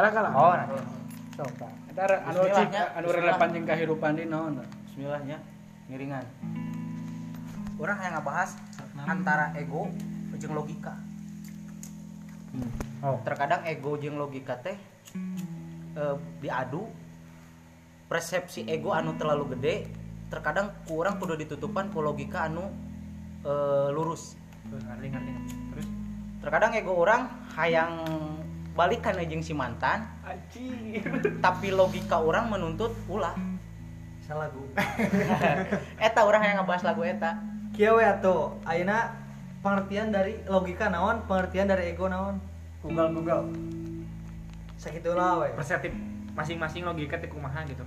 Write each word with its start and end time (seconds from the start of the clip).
kalah 0.00 0.12
kalah 0.16 0.32
oh 0.32 0.54
nah. 0.56 0.66
Sok 1.36 1.50
tah 1.60 1.72
eta 1.92 2.04
anu 2.24 2.40
cik 2.48 2.68
nya. 2.72 2.84
anu 2.96 3.08
relevan 3.12 3.48
jeung 3.52 3.66
kahirupan 3.68 4.16
di 4.16 4.24
naon? 4.24 4.64
Bismillahnya 4.88 5.36
ngiringan. 5.92 6.24
Orang 7.76 7.98
yang 8.00 8.16
ngebahas 8.16 8.50
antara 9.04 9.52
ego 9.60 9.92
jeung 10.40 10.56
logika. 10.56 10.96
Oh. 13.04 13.20
Terkadang 13.28 13.68
ego 13.68 14.00
jeung 14.00 14.16
logika 14.16 14.56
teh 14.56 14.80
eh, 16.00 16.16
diadu 16.40 16.88
persepsi 18.08 18.64
ego 18.64 18.96
anu 18.96 19.20
terlalu 19.20 19.52
gede 19.56 19.92
terkadang 20.32 20.72
kurang 20.88 21.20
kudu 21.20 21.36
ditutupan 21.36 21.92
ku 21.92 22.00
logika 22.00 22.48
anu 22.48 22.72
eh, 23.44 23.88
lurus. 23.92 24.40
Terus? 24.64 25.86
Terkadang 26.40 26.72
ego 26.72 26.96
orang 26.96 27.28
hayang 27.52 27.92
balikan 28.80 29.12
jeung 29.28 29.44
si 29.44 29.52
mantan. 29.52 30.08
Anjir 30.24 31.04
tapi 31.44 31.68
logika 31.68 32.16
orang 32.16 32.48
menuntut 32.48 32.96
ulah. 33.12 33.36
Salah 34.24 34.48
gu 34.48 34.64
eta 36.06 36.20
orang 36.24 36.40
yang 36.48 36.56
ngebahas 36.64 36.88
lagu 36.88 37.04
eta. 37.04 37.36
Kieu 37.76 38.00
we 38.00 38.04
atuh 38.08 38.56
ayeuna 38.64 39.12
pengertian 39.60 40.08
dari 40.08 40.40
logika 40.48 40.88
naon 40.88 41.20
pengertian 41.28 41.68
dari 41.68 41.92
ego 41.92 42.08
naon? 42.08 42.40
Google 42.80 43.12
Google 43.12 43.52
sakitu 44.80 45.12
lah 45.12 45.44
we. 45.44 45.52
Perseptif 45.52 45.92
masing-masing 46.32 46.88
logika 46.88 47.20
teh 47.20 47.28
kumaha 47.28 47.60
gitu. 47.68 47.84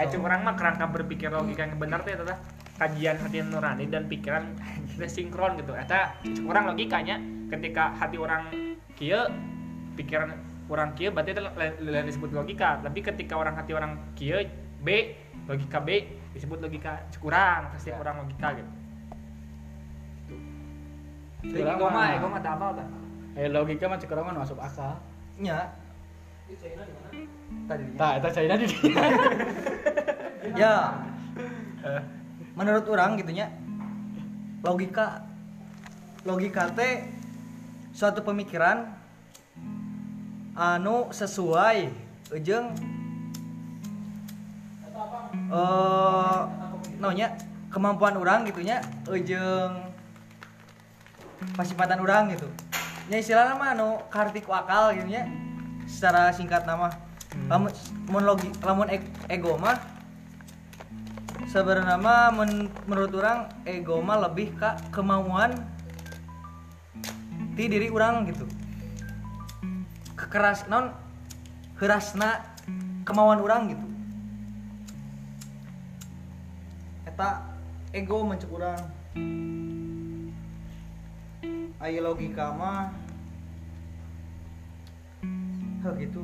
Eh, 0.00 0.06
cuma 0.08 0.32
orang 0.32 0.48
mah 0.48 0.54
kerangka 0.56 0.88
berpikir 0.88 1.28
logika 1.28 1.68
yang 1.68 1.76
benar 1.76 2.00
tuh 2.00 2.16
adalah 2.16 2.40
kajian 2.80 3.20
hati 3.20 3.44
nurani 3.44 3.84
dan 3.92 4.08
pikiran 4.08 4.56
teh 4.96 5.10
sinkron 5.10 5.60
gitu. 5.60 5.76
Eta 5.76 6.16
orang 6.48 6.72
logikanya 6.72 7.20
ketika 7.52 7.92
hati 8.00 8.16
orang 8.16 8.48
kia 8.96 9.28
pikiran 9.98 10.34
orang 10.70 10.94
kia 10.94 11.10
berarti 11.10 11.34
itu 11.34 11.42
lain 11.42 11.72
lain 11.82 12.06
disebut 12.06 12.30
logika. 12.30 12.78
Tapi 12.82 12.98
ketika 13.02 13.34
orang 13.38 13.58
hati 13.58 13.72
orang 13.74 14.14
kia 14.14 14.46
B 14.80 15.14
logika 15.50 15.78
B 15.82 16.06
disebut 16.34 16.62
logika 16.62 17.02
kurang 17.18 17.74
pasti 17.74 17.90
kurang 17.90 18.22
logika 18.22 18.54
gitu. 18.54 18.70
Jadi 21.40 21.64
ego 21.64 21.88
mah 21.88 21.90
mah. 21.90 22.08
ego 22.14 22.26
mah 22.28 22.40
tak 22.44 22.54
apa 22.60 22.84
eh 23.34 23.48
logika 23.48 23.84
mah 23.88 23.98
cek 23.98 24.12
urang 24.12 24.26
mah 24.30 24.44
masuk 24.44 24.58
akal 24.60 24.98
nya 25.40 25.72
tadi 27.70 27.84
tah 27.94 28.10
eta 28.18 28.28
China 28.34 28.54
di 28.58 28.66
ya 30.60 30.98
menurut 32.58 32.84
orang 32.90 33.16
gitunya 33.22 33.46
logika 34.60 35.22
logika 36.26 36.68
teh 36.74 37.06
suatu 37.94 38.20
pemikiran 38.26 38.99
anu 40.54 41.10
sesuai 41.14 41.90
ujung 42.34 42.74
eh 45.50 46.40
naunya 47.00 47.34
kemampuan 47.70 48.18
orang 48.18 48.46
gitunya 48.46 48.82
ujung 49.06 49.90
pasipatan 51.56 52.02
orang 52.02 52.34
gitu. 52.34 52.46
Nya 53.10 53.18
istilahnya 53.18 53.54
mah 53.58 53.74
anu 53.74 53.98
kartiku 54.12 54.54
akal 54.54 54.94
gitu 54.94 55.08
nya 55.10 55.26
secara 55.86 56.30
singkat 56.30 56.66
nama. 56.66 56.90
Lamun 57.46 57.70
mun 58.10 58.22
logi 58.26 58.50
lamun 58.62 58.90
e- 58.90 59.10
ego 59.30 59.54
mah 59.54 59.78
sebenarnya 61.50 61.98
mah 61.98 62.30
men- 62.34 62.70
menurut 62.86 63.10
orang 63.18 63.50
ego 63.66 63.98
mah 64.02 64.18
lebih 64.22 64.54
ke 64.54 64.70
kemauan 64.94 65.54
di 67.54 67.66
diri 67.66 67.90
orang 67.90 68.26
gitu 68.30 68.46
kekeras 70.30 70.70
non 70.70 70.94
kerasna 71.74 72.38
kemauan 73.02 73.42
orang 73.42 73.74
gitu. 73.74 73.86
Eta 77.02 77.50
ego 77.90 78.22
mencek 78.22 78.46
orang 78.54 78.78
ayo 81.82 81.98
logika 82.06 82.54
mah. 82.54 82.94
Heh, 85.82 85.94
gitu. 86.06 86.22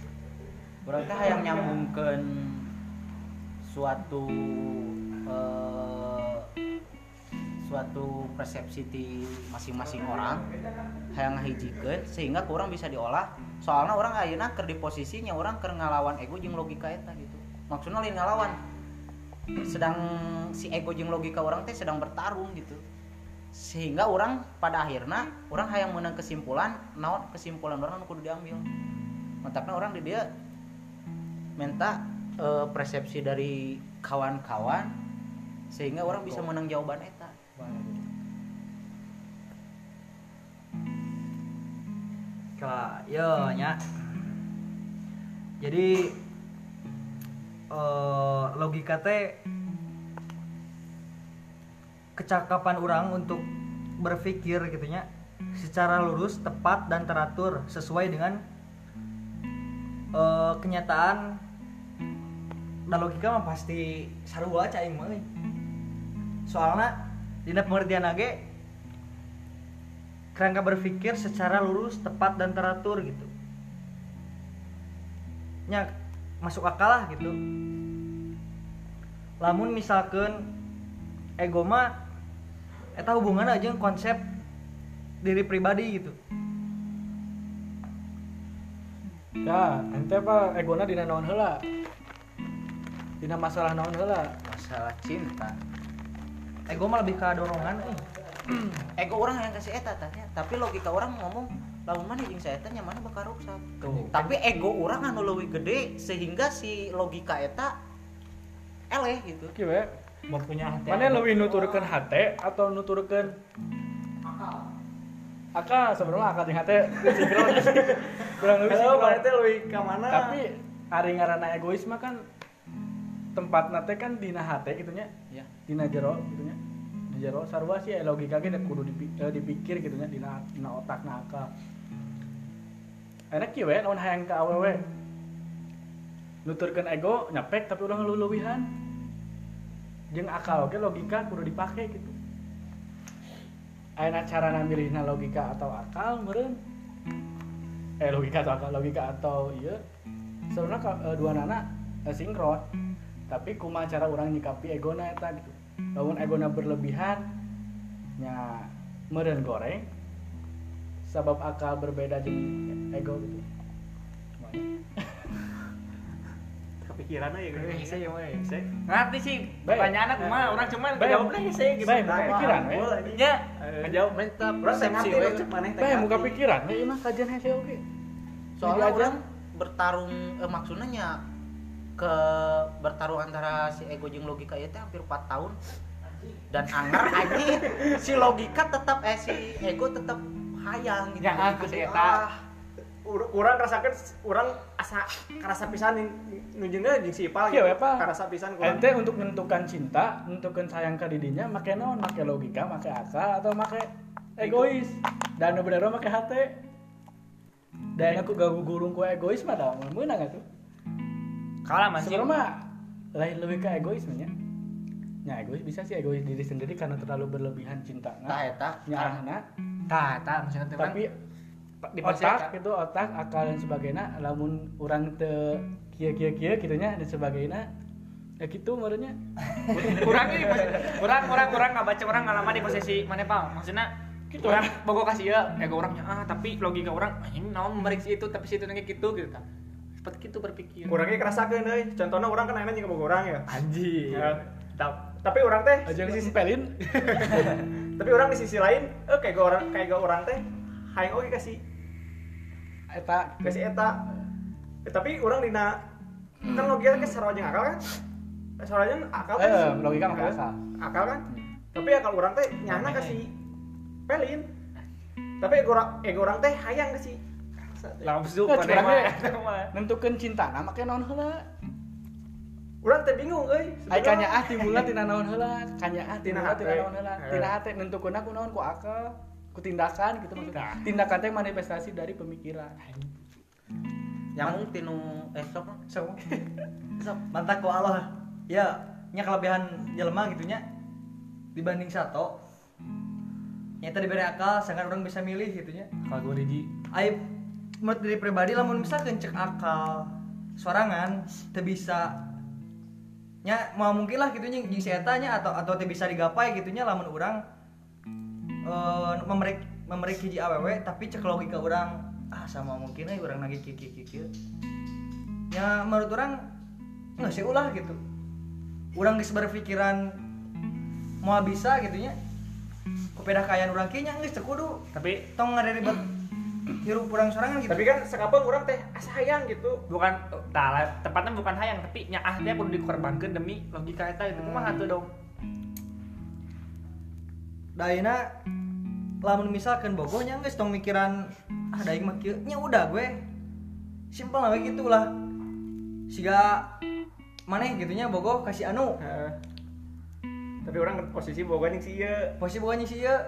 Orang 0.88 1.04
teh 1.04 1.16
hayang 1.20 1.44
nyambungkeun 1.44 2.22
suatu 3.60 4.24
eh, 5.28 6.07
suatu 7.68 8.24
persepsi 8.32 8.88
di 8.88 9.28
masing-masing 9.52 10.00
orang 10.08 10.40
hayang 11.12 11.36
ngahijikeun 11.36 12.00
sehingga 12.08 12.48
kurang 12.48 12.72
bisa 12.72 12.88
diolah. 12.88 13.36
Soalnya 13.60 13.92
orang 13.92 14.16
ayeuna 14.16 14.56
keur 14.56 14.64
di 14.64 14.72
posisinya 14.72 15.36
orang 15.36 15.60
keur 15.60 15.76
ngalawan 15.76 16.16
ego 16.24 16.40
jeung 16.40 16.56
logika 16.56 16.88
eta 16.88 17.12
gitu. 17.12 17.36
Maksudnya 17.68 18.00
lain 18.00 18.16
ngalawan. 18.16 18.52
Sedang 19.68 19.96
si 20.56 20.72
ego 20.72 20.96
jeung 20.96 21.12
logika 21.12 21.44
orang 21.44 21.68
teh 21.68 21.76
sedang 21.76 22.00
bertarung 22.00 22.56
gitu. 22.56 22.74
Sehingga 23.52 24.08
orang 24.08 24.48
pada 24.56 24.88
akhirnya 24.88 25.28
orang 25.52 25.68
hayang 25.68 25.92
menang 25.92 26.16
kesimpulan 26.16 26.80
naon 26.96 27.28
kesimpulan 27.36 27.76
orang 27.76 28.00
kudu 28.08 28.24
diambil. 28.24 28.56
Mantapnya 29.44 29.76
orang 29.76 29.92
di 29.92 30.00
dia 30.08 30.24
minta 31.60 32.00
eh, 32.40 32.64
persepsi 32.72 33.20
dari 33.20 33.76
kawan-kawan 34.00 34.88
sehingga 35.68 36.00
orang 36.00 36.24
bisa 36.24 36.40
menang 36.40 36.64
jawaban 36.64 37.04
eta 37.04 37.28
Yo 43.08 43.48
nya. 43.56 43.80
Jadi 45.64 46.12
eh, 47.72 48.46
logika 48.60 49.00
teh 49.00 49.40
kecakapan 52.12 52.76
orang 52.76 53.16
untuk 53.16 53.40
berpikir 54.04 54.60
gitu 54.68 54.86
nya 54.92 55.08
secara 55.56 56.04
lurus, 56.04 56.36
tepat 56.44 56.92
dan 56.92 57.08
teratur 57.08 57.64
sesuai 57.72 58.12
dengan 58.12 58.44
eh, 60.12 60.54
kenyataan 60.60 61.40
dan 62.92 62.98
logika 63.00 63.40
mah 63.40 63.44
pasti 63.48 64.12
sarua 64.28 64.68
cai 64.68 64.92
mah. 64.92 65.08
Soalnya 66.44 67.07
dina 67.48 67.64
pengertian 67.64 68.04
age 68.04 68.44
kerangka 70.36 70.60
berpikir 70.60 71.16
secara 71.16 71.64
lurus, 71.64 71.96
tepat 72.04 72.36
dan 72.36 72.52
teratur 72.52 73.00
gitu. 73.00 73.26
Nya 75.72 75.88
masuk 76.44 76.68
akal 76.68 76.92
lah 76.92 77.02
gitu. 77.08 77.32
Lamun 79.40 79.72
misalkan 79.72 80.44
ego 81.40 81.64
mah 81.64 82.04
eta 83.00 83.16
hubungan 83.16 83.48
aja 83.48 83.72
konsep 83.80 84.20
diri 85.24 85.40
pribadi 85.40 85.96
gitu. 85.96 86.12
ya 89.48 89.80
ente 89.96 90.18
apa 90.18 90.52
egona 90.60 90.84
dina 90.84 91.08
naon 91.08 91.24
heula 91.24 91.56
dina 93.16 93.36
masalah 93.38 93.72
naon 93.72 93.94
heula 93.94 94.20
masalah 94.44 94.92
cinta 95.00 95.48
Ego 96.68 96.84
mah 96.84 97.00
lebih 97.00 97.16
ke 97.16 97.28
dorongan 97.32 97.80
eh. 97.80 97.96
ego 99.04 99.20
orang 99.20 99.40
yang 99.44 99.52
kasih 99.56 99.72
eta 99.76 99.96
tanya. 99.96 100.24
Tapi 100.36 100.56
logika 100.56 100.88
orang 100.92 101.16
ngomong 101.20 101.48
lamun 101.88 102.04
mana 102.04 102.20
jeung 102.28 102.40
saya 102.40 102.60
tanya 102.60 102.84
mana 102.84 103.00
bakal 103.00 103.32
rusak. 103.32 103.56
Tuh. 103.80 104.08
tapi 104.12 104.36
ego 104.44 104.68
orang 104.68 105.08
anu 105.08 105.24
leuwih 105.24 105.48
gede 105.48 105.96
sehingga 105.96 106.52
si 106.52 106.92
logika 106.92 107.40
eta 107.40 107.80
eleh 108.92 109.20
gitu. 109.24 109.48
Kieu 109.56 109.72
punya 110.44 110.76
hati. 110.76 110.88
mana 110.92 111.08
lebih 111.08 111.40
nuturkeun 111.40 111.84
hate 111.84 112.36
atau 112.36 112.68
nuturkeun 112.68 113.32
akal. 115.56 115.96
Sebenarnya 115.96 116.26
akal 116.36 116.44
jeung 116.44 116.58
hate 116.60 116.76
sinkron 117.00 117.48
kurang 118.44 118.56
lebih 118.60 118.76
sinkron 118.76 119.00
mana 119.00 119.18
teh 119.24 119.32
lebih 119.32 119.56
ke 119.72 119.80
mana? 119.80 120.08
tapi 120.08 120.40
ari 120.88 121.10
ngaranna 121.16 121.48
egois 121.56 121.84
mah 121.88 122.00
kan 122.00 122.20
tempat 123.32 123.70
nate 123.72 123.94
kan 123.96 124.20
dina 124.20 124.42
hate 124.44 124.76
gitu 124.76 124.90
nya 124.92 125.06
ya 125.32 125.44
dina 125.64 125.86
jero 125.86 126.18
gitu 126.32 126.42
nya 126.42 126.54
di 126.58 126.67
jero 127.18 127.42
sarua 127.44 127.82
sih 127.82 127.98
aya 127.98 128.06
logika 128.06 128.38
ge 128.38 128.54
kudu 128.54 128.86
dipi- 128.86 129.10
eh, 129.18 129.30
dipikir 129.34 129.82
gitu 129.82 129.98
nya 129.98 130.06
dina 130.06 130.70
otak 130.70 131.02
akal. 131.02 131.50
Enak 133.34 133.52
kieu 133.52 133.68
we 133.68 133.76
naon 133.82 133.98
hayang 133.98 134.24
ka 134.24 134.40
awewe 134.40 134.78
nuturkeun 136.46 136.88
ego 136.88 137.28
nyapek 137.34 137.68
tapi 137.68 137.84
udah 137.84 137.98
ngeluluwihan 138.00 138.64
jeung 140.16 140.30
akal 140.30 140.64
oge 140.64 140.78
logika 140.80 141.26
kudu 141.28 141.44
dipake 141.44 141.92
gitu. 141.92 142.10
Ayeuna 143.98 144.22
cara 144.24 144.62
milihna 144.62 145.02
logika 145.02 145.52
atau 145.58 145.74
akal 145.74 146.22
meureun. 146.22 146.54
Eh 147.98 148.08
logika 148.14 148.46
atau 148.46 148.54
akal 148.54 148.70
logika 148.70 149.12
atau 149.12 149.50
iya 149.58 149.74
sebenarnya 150.54 151.12
eh, 151.12 151.14
dua 151.18 151.30
nana 151.34 151.58
eh, 152.06 152.14
sinkron. 152.14 152.62
Tapi 153.28 153.60
kumaha 153.60 153.84
cara 153.84 154.08
orang 154.08 154.32
nyikapi 154.32 154.72
egona 154.72 155.12
eta 155.12 155.36
gitu 155.36 155.52
namun 155.78 156.18
ego 156.18 156.34
berlebihan 156.34 157.22
nya 158.18 158.66
meren 159.14 159.46
goreng 159.46 159.86
sebab 161.06 161.38
akal 161.40 161.78
berbeda 161.78 162.20
jeung 162.26 162.90
ego 162.92 163.14
gitu. 163.22 163.40
Kepikiran 166.88 167.30
aja 167.30 167.48
gitu 167.48 167.66
hese 167.78 167.96
eh, 168.02 168.10
ya. 168.10 168.10
Ngerti 168.90 169.18
sih 169.22 169.36
pertanyaan 169.62 170.18
aku 170.18 170.24
mah 170.26 170.50
orang 170.50 170.66
cuman 170.66 170.92
jawabnya 170.98 171.52
saya. 171.54 171.72
gitu. 171.78 171.86
Baik 171.86 172.04
muka 172.04 172.10
nah, 172.10 172.18
ya. 172.18 172.26
eh, 172.26 172.28
pikiran 172.34 172.62
ya. 172.66 172.78
Saya, 173.86 174.02
mental 174.12 174.50
persepsi 174.58 175.08
we 175.14 175.30
baik 175.78 175.96
muka 176.02 176.16
pikiran. 176.26 176.60
Ya 176.66 176.84
mah 176.84 176.98
kajian 177.00 177.28
hese 177.30 177.48
oke. 177.54 177.76
Soalnya 178.58 178.86
orang 178.90 179.14
bertarung 179.54 180.12
eh, 180.42 180.50
maksudnya 180.50 181.22
ke 181.98 182.14
bertarung 182.78 183.18
antara 183.18 183.66
si 183.74 183.82
ego 183.90 184.06
jeung 184.06 184.22
logika 184.22 184.54
itu 184.54 184.78
hampir 184.78 185.02
4 185.02 185.26
tahun 185.26 185.50
dan 186.48 186.64
anger 186.70 187.04
aja 187.10 187.36
si 187.98 188.14
logika 188.14 188.70
tetap 188.70 189.02
eh 189.02 189.18
si 189.18 189.34
ego 189.58 189.90
tetap 189.90 190.18
hayang 190.62 191.10
gitu 191.18 191.26
Ya, 191.26 191.34
ah, 191.34 191.52
Gitu. 191.58 191.74
Ur- 193.08 193.30
urang 193.32 193.56
rasakan 193.56 193.88
urang 194.20 194.48
asa 194.76 195.00
karasa 195.40 195.64
pisan 195.72 196.12
nunjungna 196.52 197.00
jeung 197.00 197.14
si 197.14 197.24
Ipal 197.24 197.48
Iya, 197.48 197.72
Pak. 197.72 198.04
karasa 198.04 198.28
pisan 198.28 198.52
kurang 198.52 198.76
Ente 198.76 198.92
untuk 198.92 199.16
menentukan 199.16 199.64
cinta, 199.64 200.20
menentukan 200.28 200.68
sayang 200.68 201.00
ke 201.00 201.08
didinya, 201.08 201.48
make 201.48 201.72
naon? 201.72 202.04
Make 202.04 202.20
logika, 202.20 202.68
make 202.68 202.84
akal, 202.84 203.40
atau 203.40 203.56
make 203.56 203.80
egois? 204.36 204.92
Dan 205.40 205.56
nu 205.56 205.64
bener 205.64 205.88
make 205.88 206.04
hati. 206.04 206.52
Dan 207.96 208.20
aku 208.20 208.36
gak 208.36 208.52
gulung 208.60 208.92
ku 208.92 209.00
egois 209.08 209.40
mah 209.40 209.56
dah, 209.56 209.72
mau 209.72 210.04
menang 210.04 210.28
atuh. 210.28 210.44
Kalah 211.68 211.88
masih. 211.92 212.16
Sebenarnya 212.16 212.32
mah 212.32 212.48
lain 213.12 213.36
lebih 213.44 213.56
ke 213.60 213.68
egois 213.76 214.04
mah 214.08 214.16
nya. 214.16 214.28
Ya 215.28 215.34
egois 215.44 215.60
bisa 215.60 215.84
sih 215.84 216.00
egois 216.00 216.24
diri 216.24 216.40
sendiri 216.40 216.72
karena 216.72 216.96
terlalu 216.96 217.36
berlebihan 217.36 217.84
cinta. 217.84 218.16
Tah 218.24 218.40
eta 218.48 218.80
Nyarahna, 218.88 219.36
Tah, 219.84 220.16
tah 220.24 220.36
maksudnya 220.48 220.66
teh 220.72 220.78
tapi 220.80 221.02
di 221.94 222.02
otak 222.02 222.58
itu 222.58 222.70
otak 222.74 223.08
akal 223.14 223.46
dan 223.46 223.58
sebagainya 223.60 224.18
lamun 224.18 224.66
orang 224.82 225.14
te 225.14 225.62
kia 225.94 226.10
kia 226.10 226.34
kia 226.34 226.58
gitunya 226.58 226.96
dan 226.96 227.06
sebagainya 227.06 227.60
ya 228.40 228.44
gitu 228.48 228.80
menurutnya. 228.80 229.12
Kurang 230.08 230.26
ini 230.32 230.48
kurang 230.96 231.22
kurang 231.28 231.48
kurang. 231.52 231.70
Nggak 231.76 231.86
baca 231.86 232.04
orang 232.08 232.22
ngalaman 232.24 232.52
di 232.56 232.62
posisi 232.64 232.96
mana 233.04 233.28
pak 233.28 233.52
maksudnya 233.52 234.08
Gitu, 234.28 234.44
orang 234.44 234.68
bogo 234.84 235.08
kasih 235.08 235.32
ya. 235.32 235.40
Ego 235.56 235.80
orangnya 235.80 236.04
ah 236.04 236.20
tapi 236.28 236.60
logika 236.60 236.92
orang 236.92 237.16
ah, 237.24 237.32
ini 237.32 237.48
naon 237.48 237.80
meriksi 237.80 238.12
itu 238.12 238.28
tapi 238.28 238.44
situ 238.44 238.68
nanya 238.68 238.84
gitu 238.84 239.16
gitu 239.16 239.32
kan 240.08 240.16
seperti 240.16 240.32
itu 240.32 240.38
berpikir. 240.40 240.82
Kurangnya 240.88 241.18
kerasakeun 241.20 241.68
euy 241.68 241.82
contohnya 241.92 242.28
orang 242.28 242.44
kan 242.48 242.56
enak 242.56 242.74
juga 242.74 242.94
orang 243.04 243.22
ya. 243.28 243.38
Anjing. 243.44 244.08
Ya. 244.16 244.30
tapi 245.18 245.42
orang 245.42 245.66
teh 245.66 245.78
aja 245.84 246.02
di 246.06 246.12
sisi 246.14 246.30
ngempelin 246.30 246.62
tapi 247.98 248.10
orang 248.14 248.30
di 248.30 248.38
sisi 248.38 248.62
lain 248.62 248.86
eh 249.10 249.18
kayak 249.18 249.34
gak 249.34 249.46
orang 249.50 249.64
kayak 249.74 249.86
gak 249.90 249.98
orang 250.00 250.20
teh 250.24 250.38
hayang 250.94 251.14
oke 251.18 251.28
kasih. 251.28 251.56
Eta. 252.88 253.36
Kasih 253.36 253.62
eta. 253.68 253.88
Eh, 254.86 254.92
tapi 254.94 255.18
orang 255.20 255.44
dina 255.44 255.82
kan 256.40 256.64
logika 256.64 256.94
kan 256.94 257.04
sarojeng 257.04 257.44
akal 257.44 257.62
kan? 257.66 257.76
Sarojeng 258.62 259.00
akal 259.10 259.36
kan 259.36 259.50
Eh, 259.50 259.70
logika 259.82 260.06
mah 260.08 260.16
Eh, 260.16 260.30
akal. 260.30 260.50
akal 260.80 261.04
kan? 261.04 261.20
Tapi 261.74 261.90
akal 261.92 262.12
orang 262.14 262.32
teh 262.32 262.46
nyana 262.64 262.88
kasih 262.94 263.20
pelin. 264.06 264.40
Tapi 265.38 265.54
ego 265.58 265.70
orang 265.74 265.88
ego 266.02 266.20
orang 266.22 266.38
teh 266.38 266.54
hayang 266.54 266.94
kasih 266.94 267.18
langsung 268.02 268.46
Nah, 268.48 268.58
pada 268.58 268.82
mah 268.82 269.70
nentukeun 269.74 270.14
cinta 270.18 270.50
nah 270.50 270.62
make 270.62 270.82
naon 270.82 271.04
heula? 271.06 271.42
Orang 272.78 273.02
teh 273.02 273.14
bingung 273.18 273.50
euy. 273.50 273.74
Ai 273.90 274.00
kanya 274.00 274.30
ah 274.30 274.42
timbulna 274.46 274.80
tina 274.86 275.02
naon 275.02 275.26
heula? 275.26 275.66
Kanya 275.82 276.02
ah 276.06 276.18
timbulna 276.22 276.54
tina 276.54 276.72
naon 276.78 276.94
heula? 276.94 277.14
Tina 277.26 277.48
hate 277.58 277.70
nentukeun 277.74 278.14
aku 278.14 278.30
naon 278.30 278.50
ku 278.54 278.60
akal 278.62 279.18
ku 279.50 279.58
tindakan 279.58 280.22
gitu 280.22 280.34
maksudnya. 280.38 280.78
Tindakan. 280.86 281.18
Teh 281.18 281.30
manifestasi 281.34 281.90
dari 281.90 282.14
pemikiran. 282.14 282.70
Nyamung 284.38 284.70
tinu 284.70 285.28
eh 285.34 285.44
sok 285.50 285.66
sok. 285.90 286.14
Mantap 287.34 287.58
ku 287.58 287.68
Allah. 287.70 288.14
Ya 288.46 288.78
nya 289.10 289.26
kelebihan 289.26 289.90
jelema 289.98 290.30
gitu 290.34 290.46
nya. 290.46 290.62
Dibanding 291.58 291.90
satu 291.90 292.38
nyata 293.78 294.02
diberi 294.02 294.22
akal 294.22 294.58
sangat 294.62 294.90
orang 294.90 295.02
bisa 295.02 295.18
milih 295.22 295.50
gitu 295.50 295.70
nya. 295.74 295.86
Kalau 296.06 296.30
gue 296.30 296.46
di 296.46 296.66
Aib 296.94 297.37
menurut 297.78 298.00
diri 298.02 298.18
pribadi 298.18 298.52
lamun 298.54 298.82
misalkan 298.82 299.18
cek 299.18 299.34
akal. 299.34 300.10
Sorangan 300.58 301.26
teu 301.54 301.62
bisa. 301.62 302.26
Nya 303.46 303.70
mau 303.78 303.94
mungkin 303.94 304.18
lah 304.18 304.34
gitu 304.34 304.50
nya 304.50 304.58
jeung 304.58 304.82
si 304.82 304.90
eta 304.90 305.14
nya 305.16 305.38
atau 305.38 305.54
atau 305.54 305.78
teu 305.78 305.86
bisa 305.86 306.10
digapai 306.10 306.58
gitu 306.58 306.74
nya 306.74 306.82
lamun 306.82 307.06
urang. 307.06 307.46
Eh 308.66 309.14
memerik 309.24 309.62
memerik 309.86 310.18
hiji 310.20 310.42
awewe 310.42 310.82
tapi 310.82 311.06
cek 311.06 311.22
logika 311.22 311.56
urang. 311.62 312.10
Ah 312.28 312.44
sama 312.44 312.76
mungkin 312.76 313.08
euy 313.08 313.22
urang 313.22 313.40
lagi 313.40 313.62
kieu 313.64 313.72
kieu 313.78 313.94
kieu 313.94 314.04
kieu 314.04 314.26
nya 315.54 315.80
menurut 315.86 316.12
urang 316.12 316.44
nggak 317.16 317.32
sih 317.32 317.46
ulah 317.46 317.70
gitu. 317.72 317.94
Urang 318.98 319.16
geus 319.22 319.30
berpikiran 319.30 320.12
mau 321.22 321.38
bisa 321.46 321.78
gitu 321.80 321.96
nya 321.96 322.12
kupeda 323.14 323.46
kayaan 323.46 323.70
urang 323.70 323.88
kieu 323.88 324.02
nya 324.02 324.18
geus 324.18 324.34
teu 324.34 324.42
kudu. 324.42 324.82
Tapi 324.90 325.24
tong 325.38 325.54
ngaderibet 325.54 326.17
hirup 326.84 327.08
kurang 327.08 327.28
sorangan 327.32 327.64
gitu. 327.64 327.72
Tapi 327.72 327.84
kan 327.88 327.98
sekapeung 328.04 328.44
orang 328.44 328.62
teh 328.68 328.78
asa 328.92 329.10
hayang 329.16 329.48
gitu. 329.48 329.80
Bukan 329.88 330.12
lah, 330.52 330.86
tepatnya 331.00 331.32
bukan 331.32 331.54
hayang 331.56 331.78
tapi 331.84 332.08
nya 332.12 332.20
ah 332.22 332.36
dia 332.40 332.54
kudu 332.56 332.78
dikorbankan 332.78 333.32
demi 333.32 333.64
logika 333.72 334.08
eta 334.08 334.28
itu 334.28 334.40
kumaha 334.44 334.72
tuh 334.76 334.86
dong? 334.86 335.04
Daina 337.78 338.42
lamun 339.22 339.50
misalkan 339.50 339.94
bogohnya 339.98 340.38
geus 340.42 340.54
tong 340.54 340.70
mikiran 340.70 341.30
ah 341.74 341.80
daing 341.82 342.06
mah 342.06 342.16
kieu 342.20 342.38
nya 342.44 342.56
udah 342.60 342.90
gue. 342.92 343.06
Simpel 344.08 344.40
lah 344.40 344.56
gitu 344.56 344.88
lah 344.88 345.12
siga 346.08 346.64
maneh 347.44 347.76
gitunya 347.76 348.08
bogoh 348.08 348.40
kasih 348.44 348.72
anu. 348.72 348.96
Tapi 350.68 350.84
orang 350.84 351.08
posisi 351.16 351.40
boga 351.40 351.72
jeung 351.72 351.80
si 351.80 351.96
ieu 351.96 352.12
posisi 352.36 352.60
bogohnya 352.60 352.84
sih 352.84 353.00
ya 353.00 353.24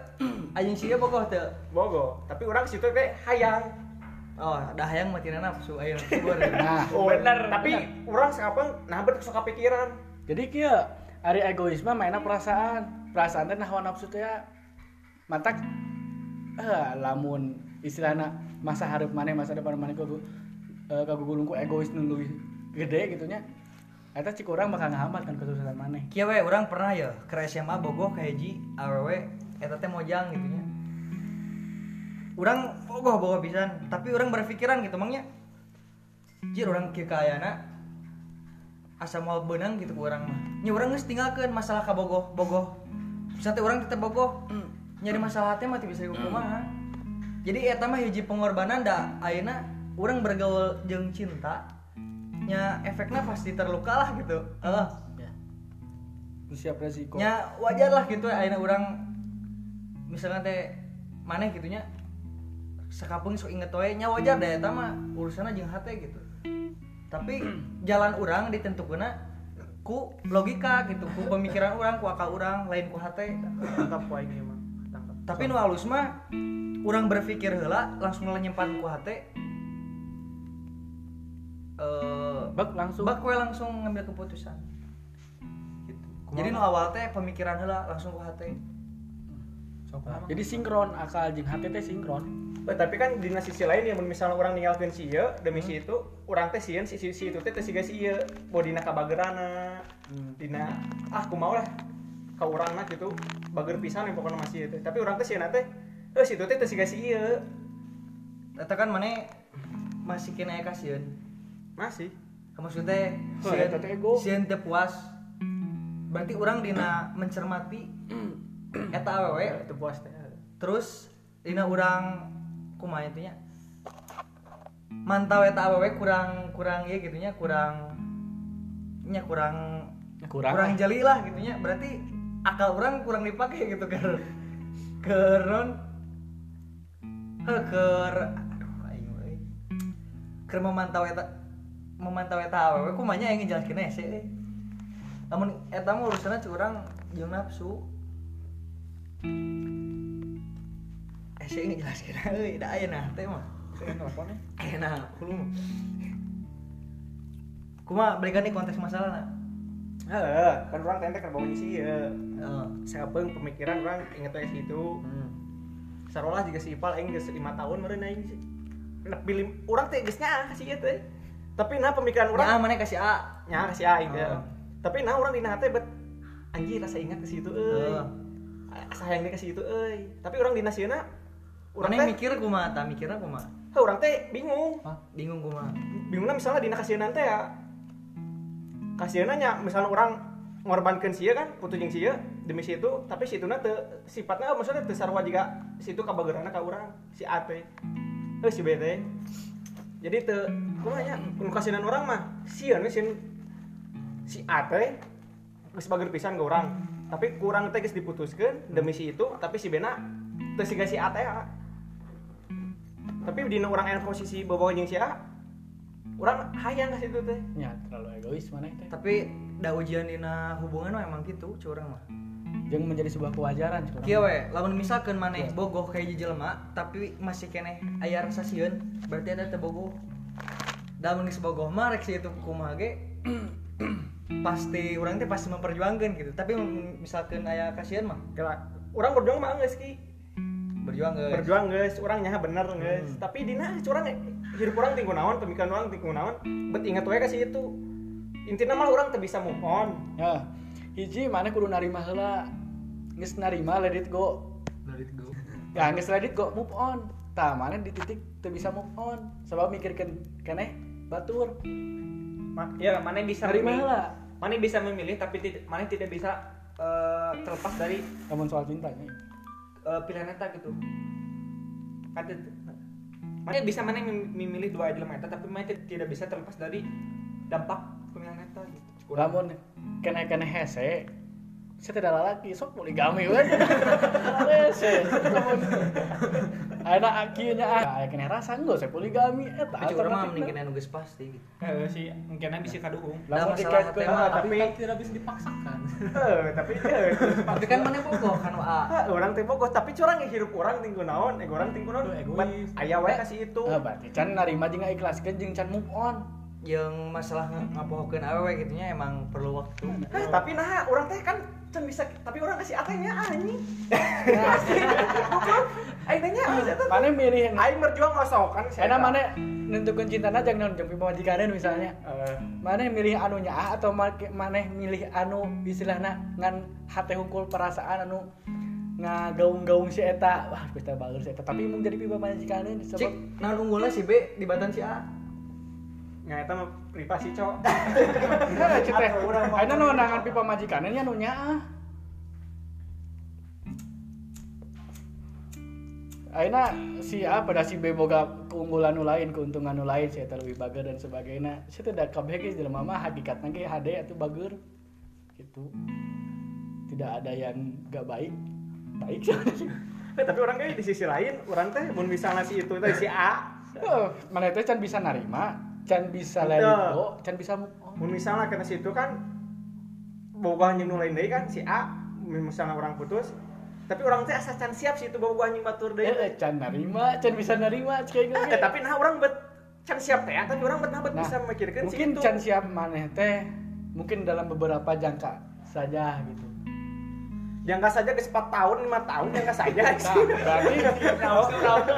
anjing 0.52 0.76
sih 0.76 0.92
bogoh 0.92 1.24
teu. 1.24 1.48
Bogo. 1.72 2.20
Tapi 2.28 2.44
orang 2.44 2.68
situ 2.68 2.84
teh 2.84 3.16
hayang. 3.24 3.64
Oh 4.36 4.60
dah 4.76 4.84
hayang 4.84 5.08
mati 5.08 5.32
nafsu 5.32 5.80
ayo 5.80 5.96
gua 6.20 6.36
deh. 6.40 6.52
nah. 6.52 6.84
Oh 6.92 7.08
bener, 7.08 7.48
tapi 7.48 7.88
orang 8.04 8.28
sekapeung 8.28 8.76
nah 8.92 9.00
bet 9.00 9.24
sok 9.24 9.40
kepikiran. 9.40 9.88
Jadi 10.28 10.52
kia 10.52 10.92
ari 11.24 11.40
egoisme 11.40 11.96
mainnya 11.96 12.20
perasaan. 12.20 13.08
Perasaan 13.16 13.48
teh 13.48 13.56
hawa 13.56 13.88
nafsu 13.88 14.04
teh 14.12 14.20
ya. 14.20 14.44
matak 15.32 15.56
eh 16.58 16.90
lamun 17.00 17.56
istilahna 17.80 18.34
masa 18.60 18.84
hareup 18.84 19.14
maneh 19.14 19.32
masa 19.32 19.54
depan 19.54 19.78
maneh 19.78 19.94
ku 19.94 20.18
eh, 20.90 21.62
egois 21.62 21.88
nu 21.94 22.18
gede 22.74 23.14
gitu 23.14 23.24
nya 23.30 23.40
eta 24.10 24.34
cik 24.34 24.50
urang 24.50 24.74
bakal 24.74 24.90
ngahambat 24.90 25.22
kan 25.22 25.38
kesuksesan 25.38 25.78
maneh 25.78 26.02
Kieu 26.10 26.26
we 26.26 26.42
urang 26.42 26.66
pernah 26.66 26.90
ya 26.90 27.14
ke 27.30 27.38
SMA 27.46 27.78
bogoh 27.78 28.10
ka 28.10 28.26
hiji 28.26 28.58
awewe 28.74 29.30
eta 29.60 29.76
teh 29.76 29.86
mojang 29.86 30.32
gitu 30.32 30.46
nya. 30.50 30.64
Urang 32.40 32.88
bogoh 32.88 33.20
bogoh 33.20 33.40
pisan, 33.44 33.86
tapi 33.92 34.10
urang 34.10 34.32
berpikiran 34.32 34.80
gitu 34.80 34.96
mangnya. 34.96 35.22
Jir 36.56 36.72
urang 36.72 36.96
kieu 36.96 37.04
ka 37.04 37.20
ayana 37.20 37.60
asa 38.96 39.20
moal 39.20 39.44
beunang 39.44 39.76
gitu 39.76 39.92
ku 39.92 40.08
urang 40.08 40.24
mah. 40.24 40.38
Nya 40.64 40.72
urang 40.72 40.96
geus 40.96 41.04
tinggalkeun 41.04 41.52
masalah 41.52 41.84
ka 41.84 41.92
bogoh, 41.92 42.32
bogoh. 42.32 42.80
Bisa 43.36 43.52
teh 43.52 43.60
urang 43.60 43.84
tetep 43.84 44.00
bogoh. 44.00 44.48
Nyari 45.04 45.20
masalah 45.20 45.60
teh 45.60 45.68
mah 45.68 45.76
bisa 45.78 46.08
kumaha. 46.08 46.64
Jadi 47.44 47.68
eta 47.68 47.84
mah 47.84 48.00
hiji 48.00 48.24
pengorbanan 48.24 48.80
da 48.84 49.16
ayeuna 49.20 49.64
urang 50.00 50.24
bergaul 50.24 50.80
jeung 50.88 51.12
cinta 51.12 51.68
nya 52.50 52.82
efeknya 52.82 53.22
pasti 53.22 53.54
terluka 53.54 53.94
lah 53.94 54.10
gitu. 54.18 54.42
Ya. 55.14 55.30
Lu 56.50 56.54
siap 56.58 56.82
resiko. 56.82 57.14
Nya 57.14 57.54
wajar 57.62 57.94
lah 57.94 58.04
gitu 58.10 58.26
ayeuna 58.26 58.58
urang 58.58 58.84
misalnya 60.10 60.42
teh 60.42 60.74
maneh 61.22 61.54
gitu 61.54 61.70
nya 61.70 61.86
sakapeung 62.90 63.38
sok 63.38 63.54
inget 63.54 63.70
we 63.70 63.94
nya 63.94 64.10
wajar 64.10 64.34
deh 64.42 64.58
eta 64.58 64.66
mah 64.74 64.90
urusanna 65.14 65.54
jeung 65.54 65.70
hate 65.70 66.10
gitu. 66.10 66.18
Tapi 67.06 67.38
jalan 67.88 68.18
urang 68.18 68.50
ditentukeuna 68.50 69.30
ku 69.86 70.10
logika 70.26 70.90
gitu 70.90 71.06
ku 71.14 71.30
pemikiran 71.30 71.78
urang 71.78 72.02
ku 72.02 72.10
akal 72.10 72.34
urang 72.34 72.66
lain 72.66 72.90
ku 72.90 72.98
hate. 72.98 73.38
Tangkap 73.78 74.02
poin 74.10 74.26
ieu 74.26 74.42
mah 74.42 74.58
tangkap. 74.90 75.16
Tapi 75.22 75.42
nu 75.46 75.54
halus 75.54 75.86
mah 75.86 76.26
urang 76.82 77.06
berpikir 77.06 77.54
heula 77.54 77.94
langsung 78.02 78.26
nyimpan 78.26 78.82
ku 78.82 78.90
hate 78.90 79.30
eh 81.80 82.40
bak 82.52 82.76
langsung. 82.76 83.08
bak 83.08 83.24
we 83.24 83.32
langsung 83.32 83.70
ngambil 83.88 84.04
keputusan. 84.12 84.56
Gitu. 85.88 86.06
jadi 86.36 86.52
nu 86.52 86.60
awal 86.60 86.92
teh 86.92 87.08
pemikiran 87.10 87.56
heula 87.58 87.88
langsung 87.88 88.12
ku 88.14 88.20
hate 88.20 88.54
jadi 90.30 90.42
sinkron 90.46 90.94
akal 90.94 91.34
jeung 91.34 91.48
hati 91.50 91.66
teh 91.66 91.82
sinkron. 91.82 92.22
Eh, 92.68 92.76
tapi 92.78 92.94
kan 93.00 93.18
di 93.18 93.26
sisi 93.42 93.66
lain 93.66 93.90
ya 93.90 93.94
misalnya 93.98 94.38
orang 94.38 94.54
ninggalkeun 94.54 94.92
si 94.94 95.10
ieu 95.10 95.34
demi 95.42 95.58
si 95.58 95.82
itu 95.82 95.96
orang 96.30 96.52
teh 96.54 96.62
sieun 96.62 96.86
si 96.86 96.94
si, 96.94 97.10
si 97.10 97.34
itu 97.34 97.42
teh 97.42 97.50
teh 97.50 97.64
siga 97.64 97.82
si 97.82 97.98
ieu. 97.98 98.14
Mau 98.54 98.62
dina 98.62 98.78
kabagerana 98.84 99.82
dina 100.38 100.70
ah 101.10 101.26
aku 101.26 101.34
mau 101.34 101.58
lah 101.58 101.66
ka 102.38 102.46
urang 102.46 102.70
mah 102.78 102.86
gitu 102.86 103.10
bager 103.50 103.82
pisan 103.82 104.06
yang 104.06 104.14
pokoknya 104.14 104.38
masih 104.38 104.58
itu 104.70 104.76
tapi 104.78 105.02
orang 105.02 105.18
teh 105.18 105.26
sieun 105.26 105.42
teh 105.50 105.64
eh 106.14 106.22
si 106.22 106.38
itu 106.38 106.44
teh 106.46 106.54
teh 106.54 106.68
siga 106.70 106.86
si 106.86 107.10
ieu. 107.10 107.42
Eta 108.54 108.78
kan 108.78 108.92
mana 108.92 109.26
masih 110.06 110.36
kena 110.38 110.60
aya 110.60 110.70
kasieun 110.70 111.29
masih. 111.80 112.12
Teh 112.84 113.16
ego. 113.96 114.20
sieun 114.20 114.44
teu 114.44 114.60
puas. 114.60 114.92
Berarti 116.12 116.36
orang 116.36 116.60
dina 116.60 117.08
mencermati 117.16 117.88
eta 118.96 119.10
awewe. 119.16 119.64
Itu 119.64 119.74
puas 119.80 119.96
teh. 120.04 120.12
Terus 120.60 121.08
dina 121.40 121.64
orang 121.64 122.28
kumaha 122.76 123.08
itu 123.08 123.24
nya? 123.24 123.34
Mantau 124.92 125.40
eta 125.40 125.72
awewe 125.72 125.96
kurang 125.96 126.52
kurang 126.52 126.84
ya 126.84 127.00
gitunya 127.00 127.32
kurang 127.32 127.96
nya 129.08 129.24
kurang 129.24 129.56
Kurang. 130.28 130.52
kurang 130.52 130.70
jeli 130.76 131.00
lah 131.00 131.24
gitunya 131.24 131.56
berarti 131.58 131.96
akal 132.44 132.76
orang 132.76 133.00
kurang 133.08 133.24
dipakai 133.24 133.72
gitu 133.72 133.88
ke 133.88 133.96
ke 135.00 135.18
non? 135.48 135.80
Eh, 137.48 137.62
ke 137.72 137.84
aduh 138.12 138.84
aing 138.92 139.08
we. 139.16 139.40
ke 140.44 140.60
memantau 140.60 141.08
eta 141.08 141.39
memantau 142.00 142.40
eta 142.40 142.72
awewe 142.72 142.96
kumanya 142.96 143.28
yang 143.28 143.44
ngejelaskeun 143.44 143.84
hese 143.84 144.02
euy 144.08 144.24
namun 145.28 145.52
eta 145.68 145.92
mah 145.92 146.08
urusanna 146.08 146.40
curang 146.40 146.80
jeung 147.12 147.28
nafsu 147.28 147.84
hese 151.44 151.60
ngejelaskeun 151.68 152.16
euy 152.32 152.56
da 152.56 152.72
aya 152.72 152.88
nah 152.88 153.04
teh 153.12 153.28
mah 153.28 153.44
teleponnya 153.76 154.36
enak 154.56 155.12
kudu 155.20 155.36
kuma 157.84 158.16
balikan 158.16 158.42
nih 158.48 158.52
konteks 158.56 158.80
masalah 158.80 159.28
Heeh, 160.10 160.54
kan 160.74 160.80
orang 160.82 160.98
tente 160.98 161.22
keur 161.22 161.30
bawa 161.30 161.54
sih 161.54 161.78
ya. 161.78 162.10
nah 162.34 162.66
Sabeung 162.82 163.30
pemikiran 163.30 163.84
orang 163.86 164.02
inget 164.18 164.34
we 164.34 164.42
itu. 164.58 164.98
hmm. 165.06 165.28
Sarolah 166.10 166.42
juga 166.42 166.58
si 166.58 166.74
Ipal 166.74 166.98
aing 166.98 167.14
geus 167.14 167.30
5 167.30 167.38
tahun 167.38 167.78
meureun 167.78 168.02
aing 168.02 168.26
sih. 168.26 168.38
Lebih 169.06 169.34
lim, 169.38 169.48
urang 169.70 169.86
teh 169.86 170.02
geus 170.02 170.18
sih 170.18 170.66
ieu 170.66 170.78
teh. 170.82 170.98
Tapi 171.60 171.76
nah 171.76 171.92
pemikiran 171.92 172.32
Urang 172.32 172.56
urang 172.56 172.60
mana 172.64 172.80
kasih 172.80 172.96
A 172.96 173.44
nyaah 173.44 173.68
si 173.76 173.84
aing 173.84 174.16
teh. 174.16 174.24
Oh. 174.24 174.40
Tapi 174.80 175.04
nah 175.04 175.20
urang 175.20 175.36
dina 175.36 175.60
teh 175.60 175.68
bet 175.68 175.84
anjir 176.56 176.80
rasa 176.80 176.96
ingat 176.96 177.20
ke 177.20 177.28
situ 177.28 177.52
euy. 177.52 177.92
Heeh. 177.92 178.04
Sayang 178.96 179.28
deh 179.28 179.32
ke 179.36 179.36
situ 179.36 179.60
euy. 179.60 180.08
Tapi 180.24 180.40
urang 180.40 180.56
dina 180.56 180.72
sieuna 180.72 181.04
urang 181.76 181.92
teh 181.92 182.06
mikir 182.08 182.32
kumaha 182.40 182.72
tak 182.72 182.88
mikirnya 182.88 183.20
kumaha 183.20 183.46
heuh, 183.70 183.82
urang 183.84 184.02
teh 184.02 184.32
bingung. 184.32 184.80
Hah? 184.82 184.96
bingung 185.12 185.44
kumaha 185.44 185.70
bingungnya 186.08 186.34
misalnya 186.34 186.64
dina 186.64 186.76
kasihan 186.80 187.12
teh 187.12 187.22
ya 187.22 187.52
kasihan 188.96 189.32
nya 189.36 189.60
misalnya 189.60 189.92
orang 189.92 190.10
ngorbankan 190.64 191.12
sia 191.12 191.32
kan 191.32 191.56
putu 191.56 191.80
jeung 191.80 191.88
sia 191.88 192.20
demi 192.44 192.60
si 192.60 192.76
itu 192.76 192.90
tapi 193.08 193.24
si 193.24 193.40
ituna 193.40 193.56
teu 193.64 193.72
sifatnya 194.04 194.52
maksudnya 194.52 194.84
teu 194.84 194.92
sarua 194.92 195.24
juga 195.24 195.56
si 195.80 195.96
itu 195.96 196.02
kabageurana 196.04 196.52
ka 196.52 196.60
urang 196.60 196.92
si 197.16 197.24
A 197.24 197.40
teh 197.48 197.64
eh 198.44 198.52
si 198.52 198.60
B 198.60 198.76
teh 198.76 199.00
jadi 200.00 200.16
teu 200.24 200.40
kumaha 200.80 201.04
nya 201.04 201.14
nu 201.20 201.52
kasihan 201.52 201.84
orang 201.84 202.08
mah 202.08 202.20
sieun 202.48 202.80
we 202.80 202.88
sieun 202.88 203.20
si 204.24 204.40
A 204.48 204.64
teh 204.64 204.96
geus 205.76 205.86
bager 205.92 206.08
pisan 206.08 206.40
ke 206.40 206.42
urang 206.42 206.88
tapi 207.12 207.36
kurang 207.36 207.68
teh 207.68 207.84
geus 207.84 207.92
diputuskeun 207.92 208.72
demi 208.72 208.96
si 208.96 209.12
itu 209.12 209.28
tapi 209.36 209.60
si 209.60 209.68
B 209.68 209.76
na 209.76 210.00
teu 210.56 210.64
siga 210.64 210.88
si 210.88 210.96
A. 210.96 211.12
Teh 211.12 211.24
tapi 213.20 213.44
dina 213.52 213.68
urang 213.68 213.84
aya 213.84 214.00
posisi 214.00 214.40
bawa 214.40 214.72
jeung 214.72 214.88
si 214.88 214.96
A 214.96 215.20
urang 216.16 216.52
hayang 216.56 216.92
ka 216.92 217.00
situ 217.00 217.20
teh. 217.24 217.40
Ya, 217.56 217.72
terlalu 217.84 218.20
egois 218.20 218.48
mana 218.52 218.72
teh. 218.72 218.88
tapi 218.88 219.28
da 219.60 219.76
ujian 219.76 220.08
dina 220.08 220.56
hubungan 220.64 220.96
mah 220.96 221.04
emang 221.04 221.20
gitu 221.28 221.60
curang 221.60 221.92
mah 221.92 222.02
Jeung 222.70 222.86
menjadi 222.86 223.10
sebuah 223.10 223.34
kewajaran. 223.34 223.82
Kieu 224.06 224.22
we, 224.22 224.46
lamun 224.54 224.78
misalkan 224.78 225.18
maneh 225.18 225.50
bogoh 225.50 225.90
kayak 225.90 226.14
jelema 226.14 226.70
tapi 226.72 227.18
masih 227.18 227.50
keneh 227.50 227.82
aya 227.98 228.22
rasa 228.22 228.46
sieun, 228.46 228.78
berarti 229.10 229.34
ada 229.34 229.50
teu 229.50 229.58
bogoh. 229.58 229.90
Da 231.02 231.18
mun 231.18 231.26
geus 231.26 231.42
bogoh 231.42 231.66
mah 231.66 231.90
rek 231.90 232.06
itu 232.06 232.30
kumaha 232.46 232.78
ge 232.78 233.00
pasti 234.46 234.94
urang 234.94 235.18
teh 235.18 235.26
pasti 235.26 235.50
memperjuangkan 235.50 236.14
gitu. 236.14 236.30
Tapi 236.36 236.54
misalkan 237.02 237.42
aya 237.48 237.74
kasihan 237.74 238.06
mah 238.06 238.20
orang 238.94 239.12
berjuang 239.14 239.38
mah 239.42 239.58
geus 239.58 239.74
ki 239.78 240.10
berjuang 240.90 241.12
geus. 241.14 241.32
berjuang 241.38 241.64
geus 241.70 241.94
urang 242.02 242.20
nyaha 242.24 242.38
bener 242.42 242.66
geus 242.66 243.10
tapi 243.20 243.46
dina 243.46 243.78
curang 243.84 244.04
hidup 244.58 244.74
urang 244.74 244.92
tinggal 244.98 245.14
naon 245.14 245.36
pemikiran 245.38 245.70
urang 245.70 245.86
tinggal 245.92 246.12
naon 246.16 246.34
bet 246.74 246.82
inget 246.82 247.04
we 247.06 247.16
ka 247.20 247.28
si 247.30 247.44
itu 247.44 247.62
intinya 248.48 248.74
mah 248.74 248.88
urang 248.90 249.08
teu 249.14 249.22
bisa 249.22 249.38
move 249.38 249.60
on 249.62 249.94
Ya. 250.18 250.42
Hiji 251.00 251.32
mana 251.32 251.48
kudu 251.48 251.64
narima 251.64 252.04
heula. 252.04 252.44
Geus 253.16 253.32
narima 253.34 253.80
let 253.80 253.96
it 253.96 254.12
go. 254.12 254.52
Let 254.84 255.00
it 255.00 255.16
go. 255.16 255.32
Ya, 255.72 255.88
geus 255.90 256.10
let 256.10 256.20
it 256.20 256.34
go 256.34 256.52
move 256.52 256.68
on. 256.76 257.08
Tah 257.32 257.54
mana 257.54 257.80
di 257.80 257.88
titik 257.88 258.20
teu 258.38 258.52
bisa 258.52 258.68
move 258.68 258.92
on. 259.00 259.32
Sebab 259.48 259.72
mikirkeun 259.72 260.12
keneh 260.42 260.76
batur. 261.08 261.56
Ma- 262.52 262.76
ya 262.76 263.00
mana 263.00 263.24
bisa 263.24 263.48
Narima 263.48 263.72
memilih 263.72 263.80
heula. 263.80 264.02
mana 264.36 264.54
bisa 264.58 264.78
memilih 264.82 265.14
tapi 265.16 265.36
mana 265.64 265.86
tidak 265.86 266.10
bisa 266.10 266.30
eh, 266.74 267.32
terlepas 267.40 267.72
dari 267.78 268.02
Namun 268.26 268.44
soal 268.44 268.66
cintanya. 268.66 269.06
eh, 269.80 270.00
pilihan 270.04 270.28
eta 270.28 270.50
gitu 270.52 270.74
kan 272.10 272.26
mana 273.40 273.62
bisa 273.62 273.80
mana 273.80 274.02
mem- 274.02 274.28
memilih 274.28 274.74
dua 274.74 274.90
jelema 274.90 275.14
eta 275.14 275.30
tapi 275.30 275.46
mana 275.46 275.64
ti- 275.64 275.86
tidak 275.86 276.10
bisa 276.10 276.26
terlepas 276.26 276.58
dari 276.58 276.82
dampak 277.50 277.80
pemilihan 278.14 278.46
eta 278.46 278.62
gitu 278.70 278.88
Lamun 279.10 279.50
keneh 280.06 280.24
keneh 280.30 280.46
hese 280.46 281.10
saya 281.80 281.96
tidak 281.96 282.12
lagi 282.12 282.52
sok 282.52 282.76
poligami 282.76 283.24
we. 283.24 283.40
Hese. 284.52 285.00
Lamun 285.32 285.64
anak 286.84 287.32
akinya 287.32 287.66
ah 287.72 288.04
keneh 288.04 288.28
rasa 288.28 288.60
enggo 288.60 288.76
saya 288.76 288.92
poligami 288.92 289.48
eta 289.48 289.64
Tapi 289.72 289.96
curang 289.96 290.12
mah 290.12 290.28
mending 290.28 290.44
kena 290.44 290.68
nu 290.68 290.76
geus 290.76 290.92
pasti 290.92 291.32
gitu. 291.32 291.44
eh 291.64 291.88
sih 291.88 292.12
mungkin 292.28 292.60
bisa 292.60 292.84
kaduhung 292.84 293.16
Lamun 293.32 293.56
masalah 293.56 293.56
dikaitkeun 293.56 293.96
tema, 293.96 294.24
tapi 294.28 294.56
tidak 294.76 294.96
bisa 295.00 295.10
dipaksakan 295.16 295.78
eh 296.04 296.44
tapi 296.52 296.72
eh 296.84 297.08
Tapi 297.48 297.64
kan 297.64 297.80
mana 297.80 297.98
bogoh 298.04 298.36
kan 298.44 298.52
A. 298.60 298.78
Ah, 298.84 299.02
orang 299.08 299.32
teh 299.32 299.44
bogoh 299.48 299.72
tapi 299.72 299.96
curang 299.96 300.20
yang 300.20 300.28
hidup 300.36 300.52
orang 300.52 300.84
tinggal 300.84 301.08
naon 301.08 301.40
eh 301.40 301.48
orang 301.48 301.72
tinggal 301.72 301.96
naon 301.96 302.12
Tuh, 302.12 302.16
egois. 302.20 302.36
Bet 302.36 302.48
aya 302.76 302.96
we 303.00 303.12
ka 303.16 303.24
si 303.24 303.36
itu 303.40 303.62
Ah, 303.64 303.80
berarti 303.80 304.12
can 304.12 304.36
narima 304.36 304.68
jeung 304.68 304.84
ikhlaskeun 304.84 305.34
jeung 305.40 305.52
can 305.56 305.72
move 305.72 305.88
on. 305.96 306.28
Yang 306.60 306.92
masalah 307.08 307.48
ng- 307.48 307.72
ngapohokeun 307.72 308.20
awewe 308.20 308.52
gitunya 308.60 308.92
emang 308.92 309.24
perlu 309.32 309.64
waktu. 309.64 309.88
Eh, 310.12 310.28
tapi 310.28 310.52
nah 310.52 310.84
orang 310.92 311.08
teh 311.08 311.20
kan 311.24 311.40
can 311.70 311.86
bisa 311.86 312.02
tapi 312.26 312.42
orang 312.42 312.58
kasih 312.58 312.82
atenya 312.82 313.14
anjing 313.14 313.54
aing 316.10 316.18
tanya 316.18 316.42
Mana 316.90 317.08
milih 317.14 317.54
aing 317.54 317.78
berjuang 317.78 318.10
masuk 318.10 318.50
kan 318.50 318.66
si 318.66 318.82
Enak 318.82 318.98
mana 318.98 319.22
nentukeun 319.70 320.10
cintana 320.10 320.42
jeung 320.42 320.58
naon 320.58 320.74
jeung 320.74 320.90
misalnya. 321.54 321.94
Eh, 322.02 322.36
Mana 322.58 322.90
milih 322.90 323.14
anu 323.14 323.38
nyaah 323.38 323.78
atau 323.78 323.94
ma- 323.94 324.10
mana 324.34 324.66
milih 324.66 325.06
anu 325.14 325.46
istilahna 325.62 326.18
ngan 326.36 326.66
hate 326.90 327.14
hungkul 327.14 327.46
perasaan 327.46 328.10
anu 328.10 328.26
ngagaung-gaung 328.98 329.88
si 329.88 330.02
eta. 330.02 330.50
Wah, 330.50 330.66
teh 330.74 330.92
baeur 330.92 331.22
si 331.22 331.30
eta, 331.30 331.40
tapi 331.40 331.64
mun 331.70 331.80
jadi 331.80 331.96
pamajikaneun 331.96 332.82
Cik, 332.82 332.98
sebab 332.98 333.12
naon 333.38 333.56
unggulnya 333.64 333.88
si 333.88 334.02
B 334.02 334.34
di 334.36 334.44
batan 334.44 334.74
si 334.74 334.82
A. 334.82 335.00
nya 336.26 336.44
eta 336.44 336.52
mah 336.52 336.68
privasi 336.92 337.32
cok 337.32 337.54
Nah, 338.60 338.78
cik 338.84 338.94
teh. 338.94 339.10
Atuh, 339.10 339.24
urang 339.24 339.44
mah- 339.50 339.58
Ayeuna 339.64 339.74
nu 339.80 339.86
nangan 339.96 340.20
pipa 340.20 340.42
majikaneun 340.44 340.92
nya 340.92 341.02
nu 341.02 341.14
nyaah. 341.16 341.58
Ayeuna 346.30 346.62
si 347.02 347.26
A 347.26 347.42
pada 347.42 347.66
si 347.66 347.74
B 347.74 347.90
boga 347.90 348.30
keunggulan 348.46 348.94
nu 348.94 349.02
lain, 349.02 349.34
keuntungan 349.34 349.74
nu 349.74 349.82
lain, 349.82 350.06
si 350.14 350.22
eta 350.22 350.38
leuwih 350.38 350.54
bager 350.54 350.86
dan 350.86 351.00
sebagainya. 351.00 351.66
Si 351.66 351.82
teh 351.82 351.90
da 351.90 352.06
kabeh 352.06 352.38
ge 352.38 352.54
jelema 352.54 352.86
mah 352.86 353.02
hakikatna 353.02 353.50
ge 353.50 353.66
hade 353.66 354.06
atuh 354.06 354.14
bager. 354.14 354.54
Gitu. 355.34 355.64
Tidak 356.94 357.10
ada 357.22 357.32
yang 357.34 357.74
gak 357.90 358.06
baik. 358.06 358.32
Baik 359.02 359.20
sih. 359.24 359.68
Eh, 360.18 360.26
tapi 360.26 360.42
orang 360.42 360.58
kayak 360.58 360.74
di 360.74 360.84
sisi 360.84 361.06
lain 361.06 361.38
orang 361.46 361.70
teh 361.70 361.86
mun 361.94 362.10
misalnya 362.10 362.42
si 362.42 362.58
itu 362.58 362.74
teh 362.82 362.92
si 362.98 363.06
A 363.06 363.62
Oh, 363.78 364.10
mana 364.34 364.50
teh 364.50 364.66
can 364.66 364.82
bisa 364.82 364.98
narima, 364.98 365.54
can 365.90 366.06
bisa 366.08 366.46
let 366.46 366.62
it 366.62 366.64
Betul. 366.64 366.94
go, 366.94 367.04
can 367.20 367.34
bisa 367.34 367.52
move 367.58 367.74
on. 367.82 367.92
mun 367.98 368.10
misalnya 368.14 368.46
kena 368.46 368.62
si 368.62 368.78
itu 368.78 368.90
kan 368.94 369.18
boga 370.32 370.70
anjing 370.70 370.86
nu 370.86 370.94
lain 370.94 371.12
deui 371.12 371.26
kan 371.26 371.50
si 371.50 371.66
A 371.66 371.90
misalnya 372.22 372.78
orang 372.78 372.94
putus 372.94 373.34
tapi 373.90 374.06
orang 374.06 374.22
teh 374.22 374.30
asa 374.30 374.54
can 374.54 374.70
siap 374.70 374.94
si 374.94 375.10
itu 375.10 375.18
boga 375.18 375.50
anjing 375.50 375.66
batur 375.66 375.90
deui 375.92 376.06
Eh, 376.06 376.14
eh, 376.14 376.32
can 376.38 376.62
narima, 376.62 377.18
can 377.18 377.34
bisa 377.34 377.58
narima, 377.58 378.06
cek 378.06 378.30
gitu. 378.30 378.38
eh 378.38 378.56
tapi 378.56 378.78
nah 378.80 378.94
orang 378.94 379.18
bet 379.18 379.34
can 379.82 379.98
siap 379.98 380.22
teh 380.22 380.38
tapi 380.38 380.62
orang 380.62 380.78
bet 380.78 380.90
nah 380.94 381.02
bet 381.02 381.12
Nah, 381.12 381.26
bisa 381.26 381.34
memikirkan 381.42 381.82
mungkin 381.84 382.08
itu 382.14 382.20
can 382.22 382.36
siap 382.38 382.64
maneh 382.70 383.10
teh 383.10 383.42
mungkin 383.90 384.22
dalam 384.22 384.46
beberapa 384.46 384.94
jangka 384.94 385.42
saja 385.66 386.22
gitu 386.22 386.46
jangka 387.60 387.88
saja 387.92 388.10
ke 388.16 388.22
4 388.24 388.32
tahun 388.32 388.76
5 388.88 389.10
tahun 389.10 389.26
jangka 389.36 389.54
saja 389.54 389.80
nah 389.84 389.92
berarti 390.40 390.74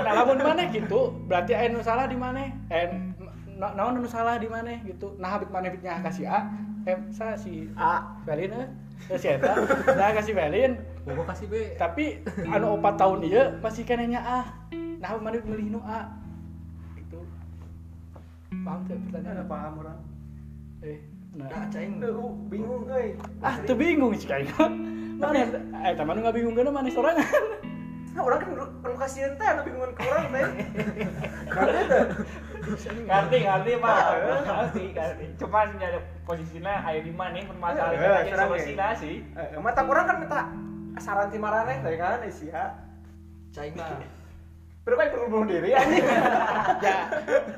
nah, 0.03 0.35
maneh 0.35 0.67
gitu 0.73 1.01
berarti 1.29 1.53
nu 1.71 1.81
salah 1.81 2.09
di 2.11 2.17
maneh 2.19 2.51
eh 2.69 2.89
na- 2.91 3.32
naon 3.59 4.01
nu 4.01 4.09
salah 4.09 4.37
di 4.41 4.49
maneh 4.49 4.81
gitu. 4.87 5.17
Nah 5.21 5.39
habit 5.39 5.49
maneh 5.53 5.71
bitnya 5.73 6.01
kasih 6.01 6.27
A 6.29 6.49
eh 6.83 6.99
sa 7.15 7.39
si 7.39 7.71
A 7.79 8.19
Velin 8.27 8.53
eh. 8.53 8.69
Eh, 9.11 9.19
si 9.19 9.27
eta 9.31 9.55
nah 9.99 10.11
kasih 10.15 10.35
Velin 10.35 10.79
bogo 11.07 11.23
kasih 11.27 11.47
B. 11.51 11.55
Tapi 11.79 12.23
anu 12.51 12.79
4 12.79 13.01
tahun 13.01 13.19
ieu 13.27 13.45
masih 13.63 13.83
kenehnya 13.87 14.21
A. 14.23 14.41
Nah 14.73 15.11
maneh 15.19 15.43
milih 15.43 15.79
nu 15.79 15.81
A. 15.83 16.11
Gitu 16.99 17.21
paham 18.63 18.85
tuh 18.87 18.95
ada 18.95 19.03
pertanyaan 19.09 19.47
paham 19.49 19.73
orang. 19.83 20.01
Eh 20.83 20.99
nah. 21.33 21.49
Nah. 21.49 21.67
Tuh, 21.73 22.33
bingung 22.53 22.85
euy. 22.93 23.17
ah 23.41 23.57
tuh 23.65 23.77
bingung 23.79 24.13
sih 24.13 24.29
kayak 24.29 24.53
mana 25.17 25.49
eh 25.87 25.95
teman 25.97 26.19
nggak 26.19 26.35
bingung 26.35 26.55
kan 26.59 26.69
mana 26.69 26.91
sorangan. 26.91 27.25
Nah, 28.13 28.21
orang 28.29 28.45
kan 28.45 28.49
anu 28.85 28.97
kasihan 29.01 29.33
teh 29.41 29.47
anu 29.47 29.61
bingungan 29.65 29.91
ke 29.97 30.03
urang 30.05 30.27
teh. 30.29 30.45
Ngerti 31.57 32.52
ngerti 32.63 33.37
ngerti 33.43 33.73
mah 33.77 33.99
ngerti 34.39 34.83
ngerti 34.95 35.25
cuman 35.37 35.67
ya 35.77 35.89
posisinya 36.23 36.73
aya 36.83 37.01
di 37.03 37.11
mana 37.11 37.43
permasalahan 37.43 37.99
Eh, 37.99 38.31
aja 38.31 38.47
solusinya 38.47 38.87
sih 38.95 39.15
Eh, 39.35 39.59
mata 39.59 39.83
kurang 39.83 40.07
kan 40.07 40.17
minta 40.19 40.41
saran 40.97 41.29
ti 41.29 41.39
maraneh 41.39 41.83
teh 41.83 41.97
kan 41.97 42.23
isi 42.23 42.49
ya. 42.49 42.71
Mah. 43.53 44.01
Pero 44.83 44.95
kan 44.99 45.15
perlu 45.15 45.27
bunuh 45.31 45.47
diri 45.47 45.71
anjing. 45.73 46.03
ya 46.83 46.97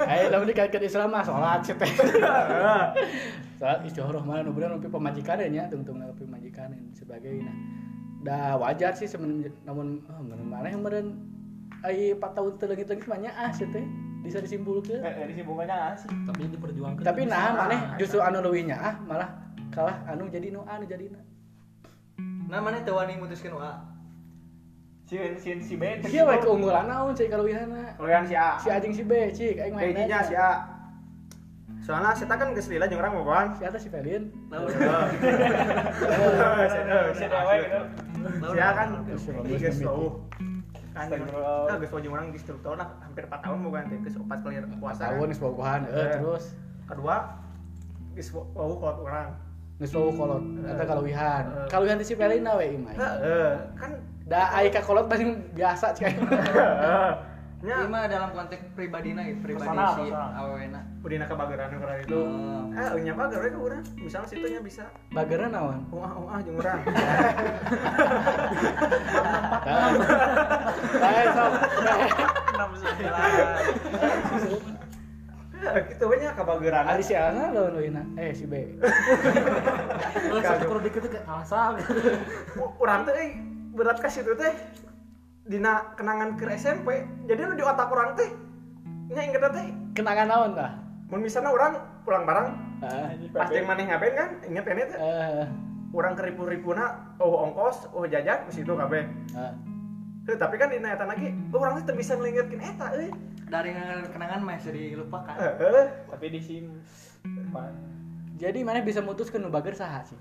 eh 0.04 0.28
lamun 0.28 0.48
dikaitkan 0.48 0.82
Islam 0.82 1.08
mah 1.08 1.24
sholat 1.24 1.60
sih 1.64 1.72
teh 1.72 1.88
sholat 3.56 3.80
istigharah 3.84 4.20
mana 4.20 4.44
nu 4.44 4.52
bener 4.52 4.76
nepi 4.76 4.88
pemajikan 4.88 5.40
nya 5.48 5.68
tungtung 5.68 5.96
nepi 6.00 6.24
pemajikan 6.24 6.72
sebagainya 6.92 7.52
da 8.24 8.56
wajar 8.56 8.92
sih 8.92 9.04
sebenarnya 9.04 9.52
namun 9.64 10.00
oh, 10.08 10.20
mana 10.24 10.68
yang 10.68 10.80
meren 10.80 11.16
ai 11.84 12.12
4 12.12 12.20
tahun 12.20 12.52
teu 12.56 12.66
leungit-leungit 12.72 13.08
mah 13.08 13.18
nya 13.20 13.30
ah 13.36 13.52
sih 13.52 13.68
teh 13.68 13.84
bisa 14.24 14.40
disimpulkeun 14.40 15.04
Eh, 15.04 15.28
disimpulkannya 15.28 15.76
asik. 15.92 16.08
tapi 16.24 16.48
diperjuangkan 16.48 17.04
tapi 17.04 17.28
nah 17.28 17.52
maneh 17.54 17.80
justru 17.94 18.18
anu 18.18 18.40
leuwihnya 18.40 18.74
ah 18.74 18.94
malah 19.04 19.28
kalah 19.68 20.00
anu 20.08 20.26
jadi 20.26 20.48
nu 20.48 20.64
anu 20.64 20.84
jadi 20.84 21.12
Nah, 22.44 22.60
mana 22.60 22.76
teu 22.80 22.92
wani 22.94 23.16
mutuskeun 23.16 23.56
wa. 23.56 23.72
Si 25.08 25.16
si 25.36 25.48
si 25.60 25.74
B 25.74 25.82
teh. 25.98 26.12
Kieu 26.12 26.24
we 26.24 26.36
keunggulan 26.38 26.84
naon 26.86 27.16
cai 27.16 27.26
kaluwihanna 27.26 27.96
Kalau 27.96 28.06
yang 28.06 28.24
si 28.24 28.36
A. 28.36 28.60
si 28.60 28.68
anjing 28.68 28.92
si 28.92 29.02
B 29.02 29.12
cik 29.32 29.56
aing 29.58 29.72
mah 29.72 29.80
Kayaknya 29.80 30.18
si 30.22 30.34
A. 30.36 30.52
Soalnya 31.80 32.12
kita 32.12 32.34
kan 32.36 32.52
geus 32.52 32.68
lila 32.68 32.84
jeung 32.84 33.00
urang 33.00 33.16
kan. 33.18 33.46
si 33.56 33.64
atas 33.64 33.80
si 33.80 33.88
Felin 33.88 34.28
Si 37.12 37.24
gitu. 37.56 37.80
Si 38.46 38.58
A 38.60 38.70
kan 38.72 38.88
geus 39.04 39.24
Kan 40.94 41.10
ah 41.10 41.76
geus 41.76 41.90
jeung 41.90 42.14
urang 42.14 42.30
di 42.30 42.38
struktur 42.38 42.78
lah. 42.78 42.86
Hampir 43.02 43.26
4 43.26 43.42
tahun 43.42 43.58
bukan 43.60 43.82
teh 43.90 43.98
geus 44.00 44.14
4 44.14 44.30
kali 44.30 44.54
puasa. 44.78 45.02
tahun 45.04 45.18
kan. 45.18 45.28
geus 45.28 45.40
bogohan 45.42 45.80
eh 45.84 45.94
Eh. 45.98 46.10
terus? 46.16 46.44
Kedua 46.86 47.16
geus 48.14 48.28
wauh 48.30 48.76
kolot 48.78 48.98
urang. 49.02 49.30
geus 49.74 49.90
bogo 49.90 50.10
kolot. 50.14 50.42
Eta 50.62 50.84
kaluwihan 50.86 51.44
Eh. 51.44 51.66
kaluwihan 51.66 51.98
ti 51.98 52.06
si 52.06 52.14
Felin 52.14 52.46
we 52.46 52.66
imai? 52.72 52.94
Heeh, 52.94 53.50
kan 53.74 53.90
da 54.24 54.54
ai 54.54 54.70
ka 54.70 54.78
kolot 54.80 55.10
paling 55.10 55.50
biasa 55.50 55.90
cik 55.92 56.14
Nya 57.64 57.80
Ieu 57.80 57.88
mah 57.88 58.04
dalam 58.04 58.28
konteks 58.36 58.60
pribadina 58.76 59.24
gitu, 59.24 59.40
pribadi 59.40 59.64
Personal, 59.64 59.96
si 59.96 60.04
awewena. 60.12 60.80
budina 61.00 61.24
kebageran 61.24 61.68
karena 61.72 61.96
itu. 61.96 62.20
Oh. 62.20 62.68
Eh, 62.76 63.00
nya 63.00 63.12
bager 63.16 63.40
we 63.40 63.48
ke 63.48 63.60
urang. 63.60 63.82
Misalnya 63.96 64.28
situ 64.28 64.46
nya 64.52 64.60
bisa. 64.60 64.84
bageran 65.08 65.48
naon 65.48 65.80
Uah 65.88 66.12
uah 66.12 66.38
jeung 66.44 66.60
urang. 66.60 66.80
Bae 71.00 71.24
sok. 71.32 71.52
enam 72.54 72.70
sembilan 72.76 73.20
Eh, 75.64 75.80
Gitu 75.88 76.04
we 76.04 76.16
nya 76.20 76.36
kebageran. 76.36 76.84
Ari 76.84 77.00
si 77.00 77.14
Ana 77.16 77.48
lawan 77.48 77.80
leuwihna. 77.80 78.02
Eh 78.20 78.36
si 78.36 78.44
B. 78.44 78.54
Oh, 80.34 80.40
satu 80.42 80.66
perlu 80.66 80.82
dikit 80.82 81.06
kayak 81.06 81.24
asal 81.30 81.78
urang 82.76 83.06
teh 83.06 83.14
eh, 83.14 83.38
berat 83.72 84.02
ka 84.02 84.10
situ 84.10 84.34
teh 84.34 84.52
dina 85.44 85.92
kenangan 85.96 86.40
ke 86.40 86.48
SMP 86.56 87.04
jadi 87.28 87.40
nu 87.44 87.54
di 87.56 87.64
otak 87.64 87.92
urang 87.92 88.16
teh 88.16 88.32
nya 89.12 89.20
inget 89.20 89.44
teh. 89.52 89.66
Kenangan 89.92 90.26
naon 90.28 90.52
tah? 90.56 90.72
mun 91.12 91.20
misalnya 91.20 91.52
orang 91.52 91.76
pulang 92.02 92.24
bareng 92.24 92.48
Ah, 92.84 93.16
pas 93.32 93.48
jeung 93.48 93.64
maneh 93.64 93.88
ngapain 93.88 94.12
kan? 94.12 94.30
Inget 94.44 94.64
ini 94.68 94.82
teh 94.92 94.98
Eh, 95.00 95.46
urang 95.94 96.12
keripu-ripuna 96.16 97.16
oh 97.16 97.48
ongkos 97.48 97.88
oh 97.96 98.04
jajan 98.04 98.44
di 98.48 98.52
situ 98.52 98.72
kabeh. 98.76 99.08
Ah. 99.32 99.56
Heuh, 100.24 100.36
tapi 100.40 100.56
kan 100.56 100.72
dina 100.72 100.92
eta 100.92 101.04
lagi 101.04 101.32
oh, 101.52 101.60
urang 101.60 101.80
teh 101.84 101.96
bisa 101.96 102.16
ngelingetkeun 102.16 102.60
eta 102.60 102.86
euy. 102.96 103.08
Dari 103.48 103.70
kenangan 104.10 104.40
mah 104.40 104.56
bisa 104.60 104.72
dilupakan. 104.72 105.36
heeh. 105.36 105.86
Tapi 106.08 106.26
di 106.32 106.40
sim 106.40 106.64
Jadi 108.34 108.66
mana 108.66 108.82
bisa 108.82 109.00
mutuskeun 109.00 109.46
nu 109.46 109.52
bager 109.52 109.78
saha 109.78 110.04
sih? 110.04 110.18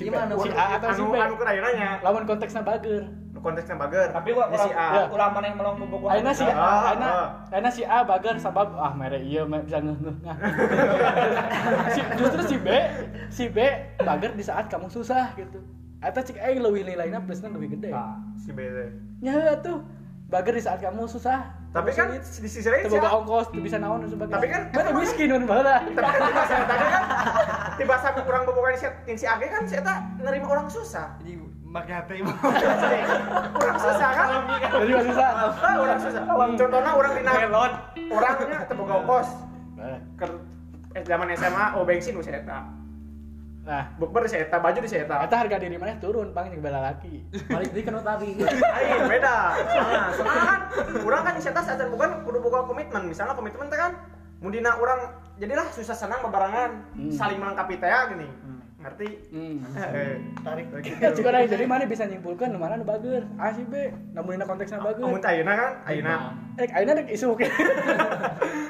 Gimana, 0.00 0.32
si? 0.36 0.48
A 0.50 0.64
atau 0.76 0.88
si 0.90 1.00
anu 1.00 1.10
B? 1.10 1.16
anu 1.16 1.34
keur 1.34 1.48
nya 1.50 1.90
Lawan 2.00 2.22
konteksna 2.24 2.62
bager. 2.62 3.02
konteksnya 3.38 3.78
bager 3.78 4.10
tapi 4.10 4.34
gua 4.34 4.50
Nya 4.50 4.58
si 4.58 4.70
A 4.70 4.86
ulah 4.90 5.06
ulah 5.14 5.28
mana 5.30 5.46
yang 5.46 5.56
melong 5.56 5.76
bubuk 5.78 6.10
Aina 6.10 6.34
si 6.34 6.42
A, 6.42 6.50
Ah, 6.50 6.90
aina, 6.90 7.06
ah. 7.06 7.26
aina 7.54 7.70
si 7.70 7.86
A 7.86 8.02
bager 8.02 8.34
sabab 8.34 8.74
ah 8.74 8.90
mere 8.90 9.22
me- 9.44 9.62
bisa 9.62 9.78
ngeuh 9.78 9.94
nah. 10.20 10.34
si, 11.94 12.00
justru 12.14 12.42
si 12.44 12.56
B, 12.56 12.68
si 13.28 13.44
B 13.46 13.58
bager 13.96 14.34
di 14.34 14.42
saat 14.42 14.66
kamu 14.66 14.88
susah 14.88 15.30
gitu. 15.34 15.62
Atau 15.98 16.18
cik 16.20 16.34
aing 16.36 16.58
leuwih 16.60 16.82
lilaina 16.84 17.18
plusna 17.20 17.46
leuwih 17.48 17.70
gede. 17.70 17.90
Ah, 17.90 18.18
si 18.36 18.50
B 18.50 18.58
Nya 19.18 19.34
tuh 19.58 19.86
bager 20.26 20.54
di 20.54 20.62
saat 20.62 20.78
kamu 20.78 21.06
susah. 21.06 21.54
tapi 21.68 21.92
kan 21.92 22.08
di 22.10 22.18
sisi 22.42 22.64
lain 22.64 22.80
Teu 22.82 22.90
si 22.90 22.96
boga 22.96 23.06
A 23.06 23.16
ongkos, 23.20 23.52
teu 23.52 23.60
bisa 23.60 23.76
naon 23.76 24.00
dan 24.00 24.08
sebagainya. 24.08 24.34
Tapi 24.34 24.46
kan- 24.48 24.66
mana 24.72 24.90
miskin 24.98 25.28
mun 25.28 25.44
baheula. 25.44 25.84
tapi 25.84 26.10
kan 26.16 26.62
tadi 26.64 26.84
kan 26.88 27.02
tiba 27.78 27.94
sampai 28.02 28.22
kurang 28.26 28.42
bobogan 28.42 28.74
si 28.74 28.86
si 29.14 29.24
Age 29.24 29.46
kan 29.46 29.62
si 29.70 29.78
eta 29.78 29.94
nerima 30.18 30.50
orang 30.50 30.66
susah. 30.66 31.14
Jadi 31.22 31.38
make 31.62 31.92
hati 31.94 32.20
ibu. 32.20 32.32
orang 33.62 33.78
susah 33.78 34.10
kan? 34.12 34.28
Jadi 34.82 34.92
masih 34.98 35.12
susah. 35.14 35.30
Ah, 35.38 35.74
orang 35.78 36.00
susah. 36.02 36.22
Contohnya 36.58 36.92
orang 36.92 37.12
dina 37.14 37.32
orangnya 38.10 38.58
teboga 38.66 38.94
ongkos. 38.98 39.28
Eh, 39.78 39.98
ke 40.18 40.26
eh, 40.98 41.02
zaman 41.06 41.30
SMA 41.38 41.64
oh 41.78 41.86
bensin 41.86 42.18
nu 42.18 42.22
eta 42.26 42.66
Nah, 43.68 43.84
bukber 44.00 44.24
di 44.24 44.32
eta 44.32 44.56
baju 44.64 44.80
di 44.80 44.88
eta 44.88 45.28
eta 45.28 45.36
harga 45.44 45.60
diri 45.60 45.76
mana 45.76 46.00
turun 46.00 46.32
pang 46.32 46.48
jeung 46.48 46.64
bela 46.64 46.80
laki. 46.80 47.20
balik 47.52 47.68
di 47.76 47.84
kan 47.84 48.00
tadi 48.00 48.32
lain 48.40 49.02
beda. 49.04 49.36
Soalnya 49.60 50.02
soalnya 50.16 50.44
kan 50.48 50.60
orang 51.04 51.20
kan 51.20 51.32
di 51.36 51.42
eta 51.44 51.60
saat 51.60 51.84
bukan 51.92 52.24
kudu 52.24 52.38
boga 52.40 52.64
komitmen. 52.64 53.12
Misalnya 53.12 53.36
komitmen 53.36 53.68
teh 53.68 53.76
kan 53.76 53.92
mundina 54.40 54.72
orang 54.72 55.27
jadilah 55.38 55.66
susah 55.68 55.96
senang 55.96 56.20
bebarengan 56.20 56.70
Hmm. 56.92 57.10
saling 57.10 57.38
melengkapi 57.38 57.74
teh 57.76 57.88
gini 58.08 58.28
ngerti 58.78 59.08
Hmm. 59.28 59.58
eh, 59.96 60.14
tarik 60.38 60.66
Ya, 60.96 61.10
Jika 61.10 61.28
dari 61.28 61.46
jadi 61.46 61.64
mana 61.64 61.82
bisa 61.84 62.04
nyimpulkan 62.04 62.50
mana 62.52 62.74
nu 62.74 62.84
bager? 62.84 63.26
A 63.34 63.50
si 63.50 63.62
B, 63.62 63.74
namun 64.12 64.34
dina 64.34 64.44
konteksna 64.44 64.78
bager. 64.78 65.02
Amun 65.02 65.18
teh 65.18 65.30
ayeuna 65.32 65.52
kan 65.52 65.70
ayeuna 65.84 66.14
Eh, 66.56 66.66
ayeuna 66.68 66.92
rek 66.94 67.08
isu 67.08 67.34
ke 67.34 67.46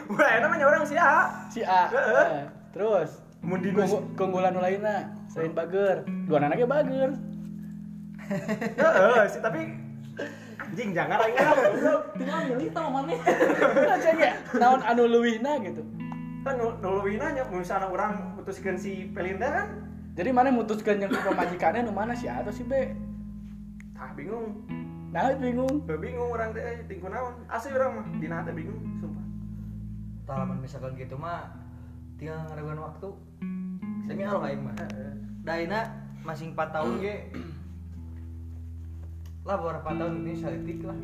Udah 0.09 0.27
ayeuna 0.31 0.47
mah 0.47 0.57
nya 0.57 0.67
urang 0.67 0.85
sia 0.85 1.09
si 1.49 1.61
A. 1.63 1.89
Eh, 1.89 2.45
Terus 2.71 3.21
mun 3.41 3.61
di 3.61 3.69
keunggu- 3.71 4.05
keunggulan 4.15 4.51
nu 4.51 4.59
lainna 4.59 5.09
selain 5.27 5.53
bager, 5.53 6.03
dua 6.25 6.37
anak 6.39 6.57
ge 6.57 6.67
bager. 6.67 7.11
Heeh, 8.81 9.23
sih 9.27 9.41
tapi 9.41 9.61
anjing 10.59 10.91
jangan 10.93 11.17
goblok. 11.17 12.03
tinggal 12.15 12.41
milih 12.47 12.69
tau 12.71 12.89
mana 12.91 13.13
Aja 13.89 14.11
ya, 14.11 14.31
naon 14.55 14.81
anu 14.83 15.05
leuwihna 15.07 15.53
gitu. 15.63 15.81
Kan 16.47 16.55
nu 16.59 16.75
nu 16.79 16.89
leuwih 17.03 17.19
nanya 17.19 17.45
misalnya 17.51 17.91
urang 17.91 18.39
putuskeun 18.39 18.79
si 18.79 19.11
Pelinda 19.11 19.49
kan 19.51 19.69
Jadi 20.19 20.35
mana 20.35 20.51
mutuskan 20.51 20.99
yang 20.99 21.15
pemajikannya 21.15 21.87
nu 21.87 21.95
mana 21.95 22.11
si 22.11 22.27
A 22.27 22.43
atau 22.43 22.51
si 22.51 22.67
B? 22.67 22.75
tah 23.99 24.15
bingung. 24.15 24.47
Nah, 25.11 25.35
bingung. 25.35 25.83
Teu 25.83 25.99
bingung 25.99 26.31
urang 26.31 26.55
teh 26.55 26.63
eh, 26.63 26.87
tingku 26.87 27.11
naon. 27.11 27.35
Asli 27.51 27.75
urang 27.75 27.99
mah 27.99 28.07
dina 28.23 28.47
teh 28.47 28.55
bingung 28.55 28.79
sumpah. 29.03 29.27
Talaman 30.23 30.63
misalkan 30.63 30.95
gitu 30.95 31.19
mah 31.19 31.51
tinggal 32.15 32.47
ngaraguan 32.47 32.79
waktu. 32.79 33.11
Semi 34.07 34.23
aloh 34.23 34.47
aing 34.47 34.63
mah. 34.63 34.79
Daina 35.43 35.91
masih 36.23 36.55
4 36.55 36.71
tahun 36.71 36.93
ge. 37.03 37.17
Lah 39.43 39.57
beberapa 39.59 39.91
tahun 39.91 40.23
ini 40.23 40.33
salitik 40.39 40.87
lah. 40.87 40.95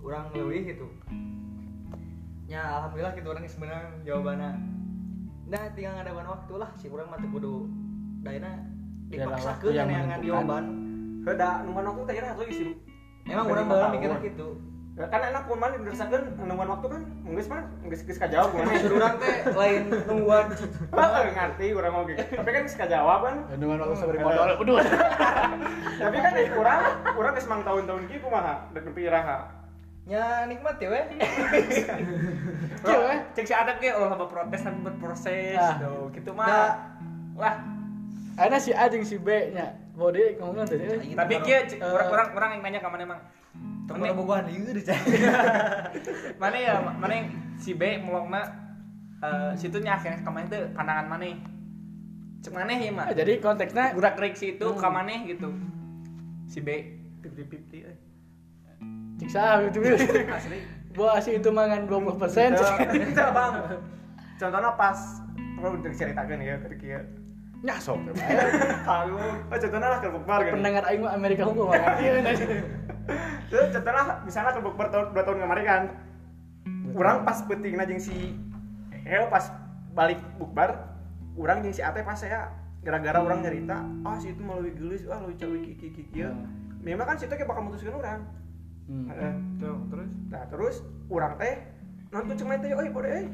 Urang 0.00 0.32
leuwih 0.32 0.72
gitu. 0.72 0.88
Ya 2.46 2.62
alhamdulillah 2.62 3.12
gitu 3.18 3.28
orang 3.28 3.42
sebenarnya 3.44 3.86
jawabannya. 4.06 4.50
Nah 5.46 5.62
tinggal 5.74 5.92
ngadaguan 5.98 6.26
waktu 6.26 6.52
lah 6.58 6.70
si 6.78 6.86
urang 6.86 7.10
mah 7.10 7.18
teu 7.18 7.30
kudu 7.30 7.54
Biarlah 8.22 8.58
dipaksakeun 9.06 9.46
waktu 9.46 9.66
yang 9.74 9.86
neangan 9.86 10.18
menentukan. 10.18 10.26
jawaban. 10.26 10.64
Heuda 11.26 11.50
nu 11.62 11.70
mana 11.74 11.86
waktu 11.90 12.02
teh 12.06 12.16
atuh 12.22 12.46
isi. 12.46 12.64
Emang 13.26 13.46
baheula 13.50 13.66
tahun. 13.66 13.90
mikirnya 13.98 14.18
gitu. 14.22 14.48
Ya, 14.96 15.04
kan 15.12 15.20
enak 15.20 15.44
mun 15.44 15.58
mana 15.60 15.76
dirasakeun 15.76 16.22
nungguan 16.40 16.70
waktu 16.72 16.86
kan 16.88 17.02
geus 17.28 17.48
mah 17.52 17.62
geus 17.84 18.02
geus 18.08 18.16
kajawab 18.16 18.48
mun 18.48 18.64
Maksud 18.64 18.92
urang 18.96 19.14
teh 19.20 19.34
lain 19.52 19.82
nungguan 20.08 20.46
Heeh, 20.96 21.24
ngerti 21.36 21.66
urang 21.74 21.94
oge. 22.00 22.14
Tapi 22.16 22.48
kan 22.48 22.60
geus 22.64 22.78
kajawab 22.78 23.20
kan. 23.26 23.36
Dengan 23.58 23.76
waktu 23.82 23.94
sabari 23.98 24.18
modal, 24.22 24.56
udah. 24.56 24.74
Tapi 26.06 26.16
kan 26.16 26.32
eh, 26.38 26.48
urang 26.54 26.80
urang 27.12 27.32
geus 27.34 27.46
mang 27.46 27.62
tahun-tahun 27.62 28.02
kieu 28.06 28.22
kumaha 28.22 28.70
dek 28.70 28.86
nepi 28.86 29.02
iraha. 29.04 29.65
Nya 30.06 30.22
nikmat 30.46 30.78
ya 30.78 30.88
weh. 30.88 31.04
Kieu 32.86 33.02
eh. 33.04 33.18
cek 33.34 33.44
si 33.44 33.50
adab 33.52 33.76
ge 33.76 33.90
ulah 33.90 34.14
apa 34.14 34.24
protes 34.24 34.62
tapi 34.62 34.78
berproses 34.80 35.58
Ah. 35.58 35.74
tuh 35.76 36.08
gitu 36.10 36.30
Nah. 36.30 36.46
mah 36.46 36.70
lah 37.36 37.54
Ayeuna 38.36 38.56
si 38.56 38.70
A 38.70 38.86
jeung 38.86 39.02
si 39.02 39.16
B 39.16 39.28
nya. 39.50 39.66
Mau 39.92 40.12
dia 40.12 40.36
ngomong 40.36 40.62
tadi. 40.62 40.84
Gitu, 40.84 41.16
tapi 41.16 41.40
kieu 41.40 41.56
Eh. 41.56 41.80
orang 41.82 42.06
orang 42.06 42.28
orang 42.32 42.50
yang 42.52 42.62
nanya 42.62 42.78
ke 42.78 42.86
mana 42.86 43.02
emang 43.04 43.20
Tunggu 43.86 44.02
bobogohan 44.12 44.46
lieur 44.46 44.76
cai. 44.78 44.94
mana 46.42 46.56
ya 46.56 46.74
mana 46.78 47.12
yang 47.16 47.28
si 47.56 47.72
B 47.72 47.98
melongna 47.98 48.42
eh 49.16 49.52
situnya 49.54 49.96
akhirnya 49.96 50.20
ke 50.20 50.28
maneh 50.28 50.46
teh 50.46 50.62
pandangan 50.70 51.06
maneh 51.08 51.34
cek 52.38 52.52
maneh 52.52 52.78
ya 52.78 52.90
mah 52.92 53.08
Ah, 53.08 53.14
jadi 53.16 53.40
konteksnya 53.40 53.90
budak 53.90 54.14
rek 54.16 54.36
si 54.36 54.54
itu 54.54 54.66
Hmm. 54.66 54.76
ka 54.76 54.86
maneh 54.86 55.24
gitu 55.24 55.48
si 56.46 56.60
B 56.60 56.68
50-50 57.24 57.82
eh. 57.82 57.96
Cik 59.16 59.28
sah 59.32 59.64
gitu 59.64 59.80
asli 60.30 60.58
Gua 60.96 61.20
asih 61.20 61.36
itu 61.36 61.52
mangan 61.52 61.84
20 61.84 62.16
persen. 62.16 62.56
Itu 62.56 63.20
bang. 63.20 63.52
Contohnya 64.40 64.70
pas 64.80 64.96
perlu 65.60 65.76
diceritakan 65.84 66.40
ya 66.40 66.56
kieu. 66.80 67.04
Nyasok. 67.60 68.16
Tahu. 68.80 69.16
Oh 69.52 69.58
contohnya 69.60 69.88
lah 69.92 69.98
ke 70.00 70.08
bukbar 70.08 70.38
gitu. 70.48 70.56
Pendengar 70.56 70.82
aing 70.88 71.04
mah 71.04 71.12
Amerika 71.12 71.44
hukum. 71.44 71.68
Iya, 72.00 72.24
nah. 72.24 72.32
Terus 73.52 73.68
contohnya 73.76 74.02
misalnya 74.24 74.56
ke 74.56 74.60
bukbar 74.64 74.88
tahun 74.88 75.12
2 75.12 75.20
tahun 75.20 75.38
kemarin 75.44 75.64
kan. 75.68 75.82
Urang 76.96 77.28
pas 77.28 77.44
penting 77.44 77.76
jeung 77.76 78.00
si 78.00 78.32
Heo 79.04 79.28
pas 79.28 79.52
balik 79.92 80.16
bukbar, 80.40 80.96
urang 81.36 81.60
jeung 81.60 81.76
si 81.76 81.84
Ate 81.84 82.00
pas 82.00 82.16
saya 82.16 82.50
gara-gara 82.80 83.20
orang 83.20 83.44
nyerita, 83.44 83.84
ah 84.02 84.16
si 84.16 84.32
itu 84.32 84.40
melalui 84.40 84.72
gelis, 84.72 85.04
ah 85.12 85.20
lu 85.20 85.36
cewek 85.36 85.62
kiki 85.62 85.92
kiki 85.92 86.02
kieu. 86.08 86.32
Memang 86.80 87.04
kan 87.04 87.16
situ 87.20 87.36
kayak 87.36 87.46
bakal 87.46 87.68
mutuskeun 87.68 88.00
urang. 88.00 88.24
Hmm. 88.86 89.10
Tuh 89.58 89.78
terus? 89.90 90.10
Nah 90.30 90.42
terus 90.46 90.76
urang 91.10 91.34
teh 91.38 91.58
nonton 92.14 92.38
cuma 92.38 92.54
teh, 92.58 92.70
oi 92.70 92.88
bode 92.90 93.10
euy. 93.10 93.26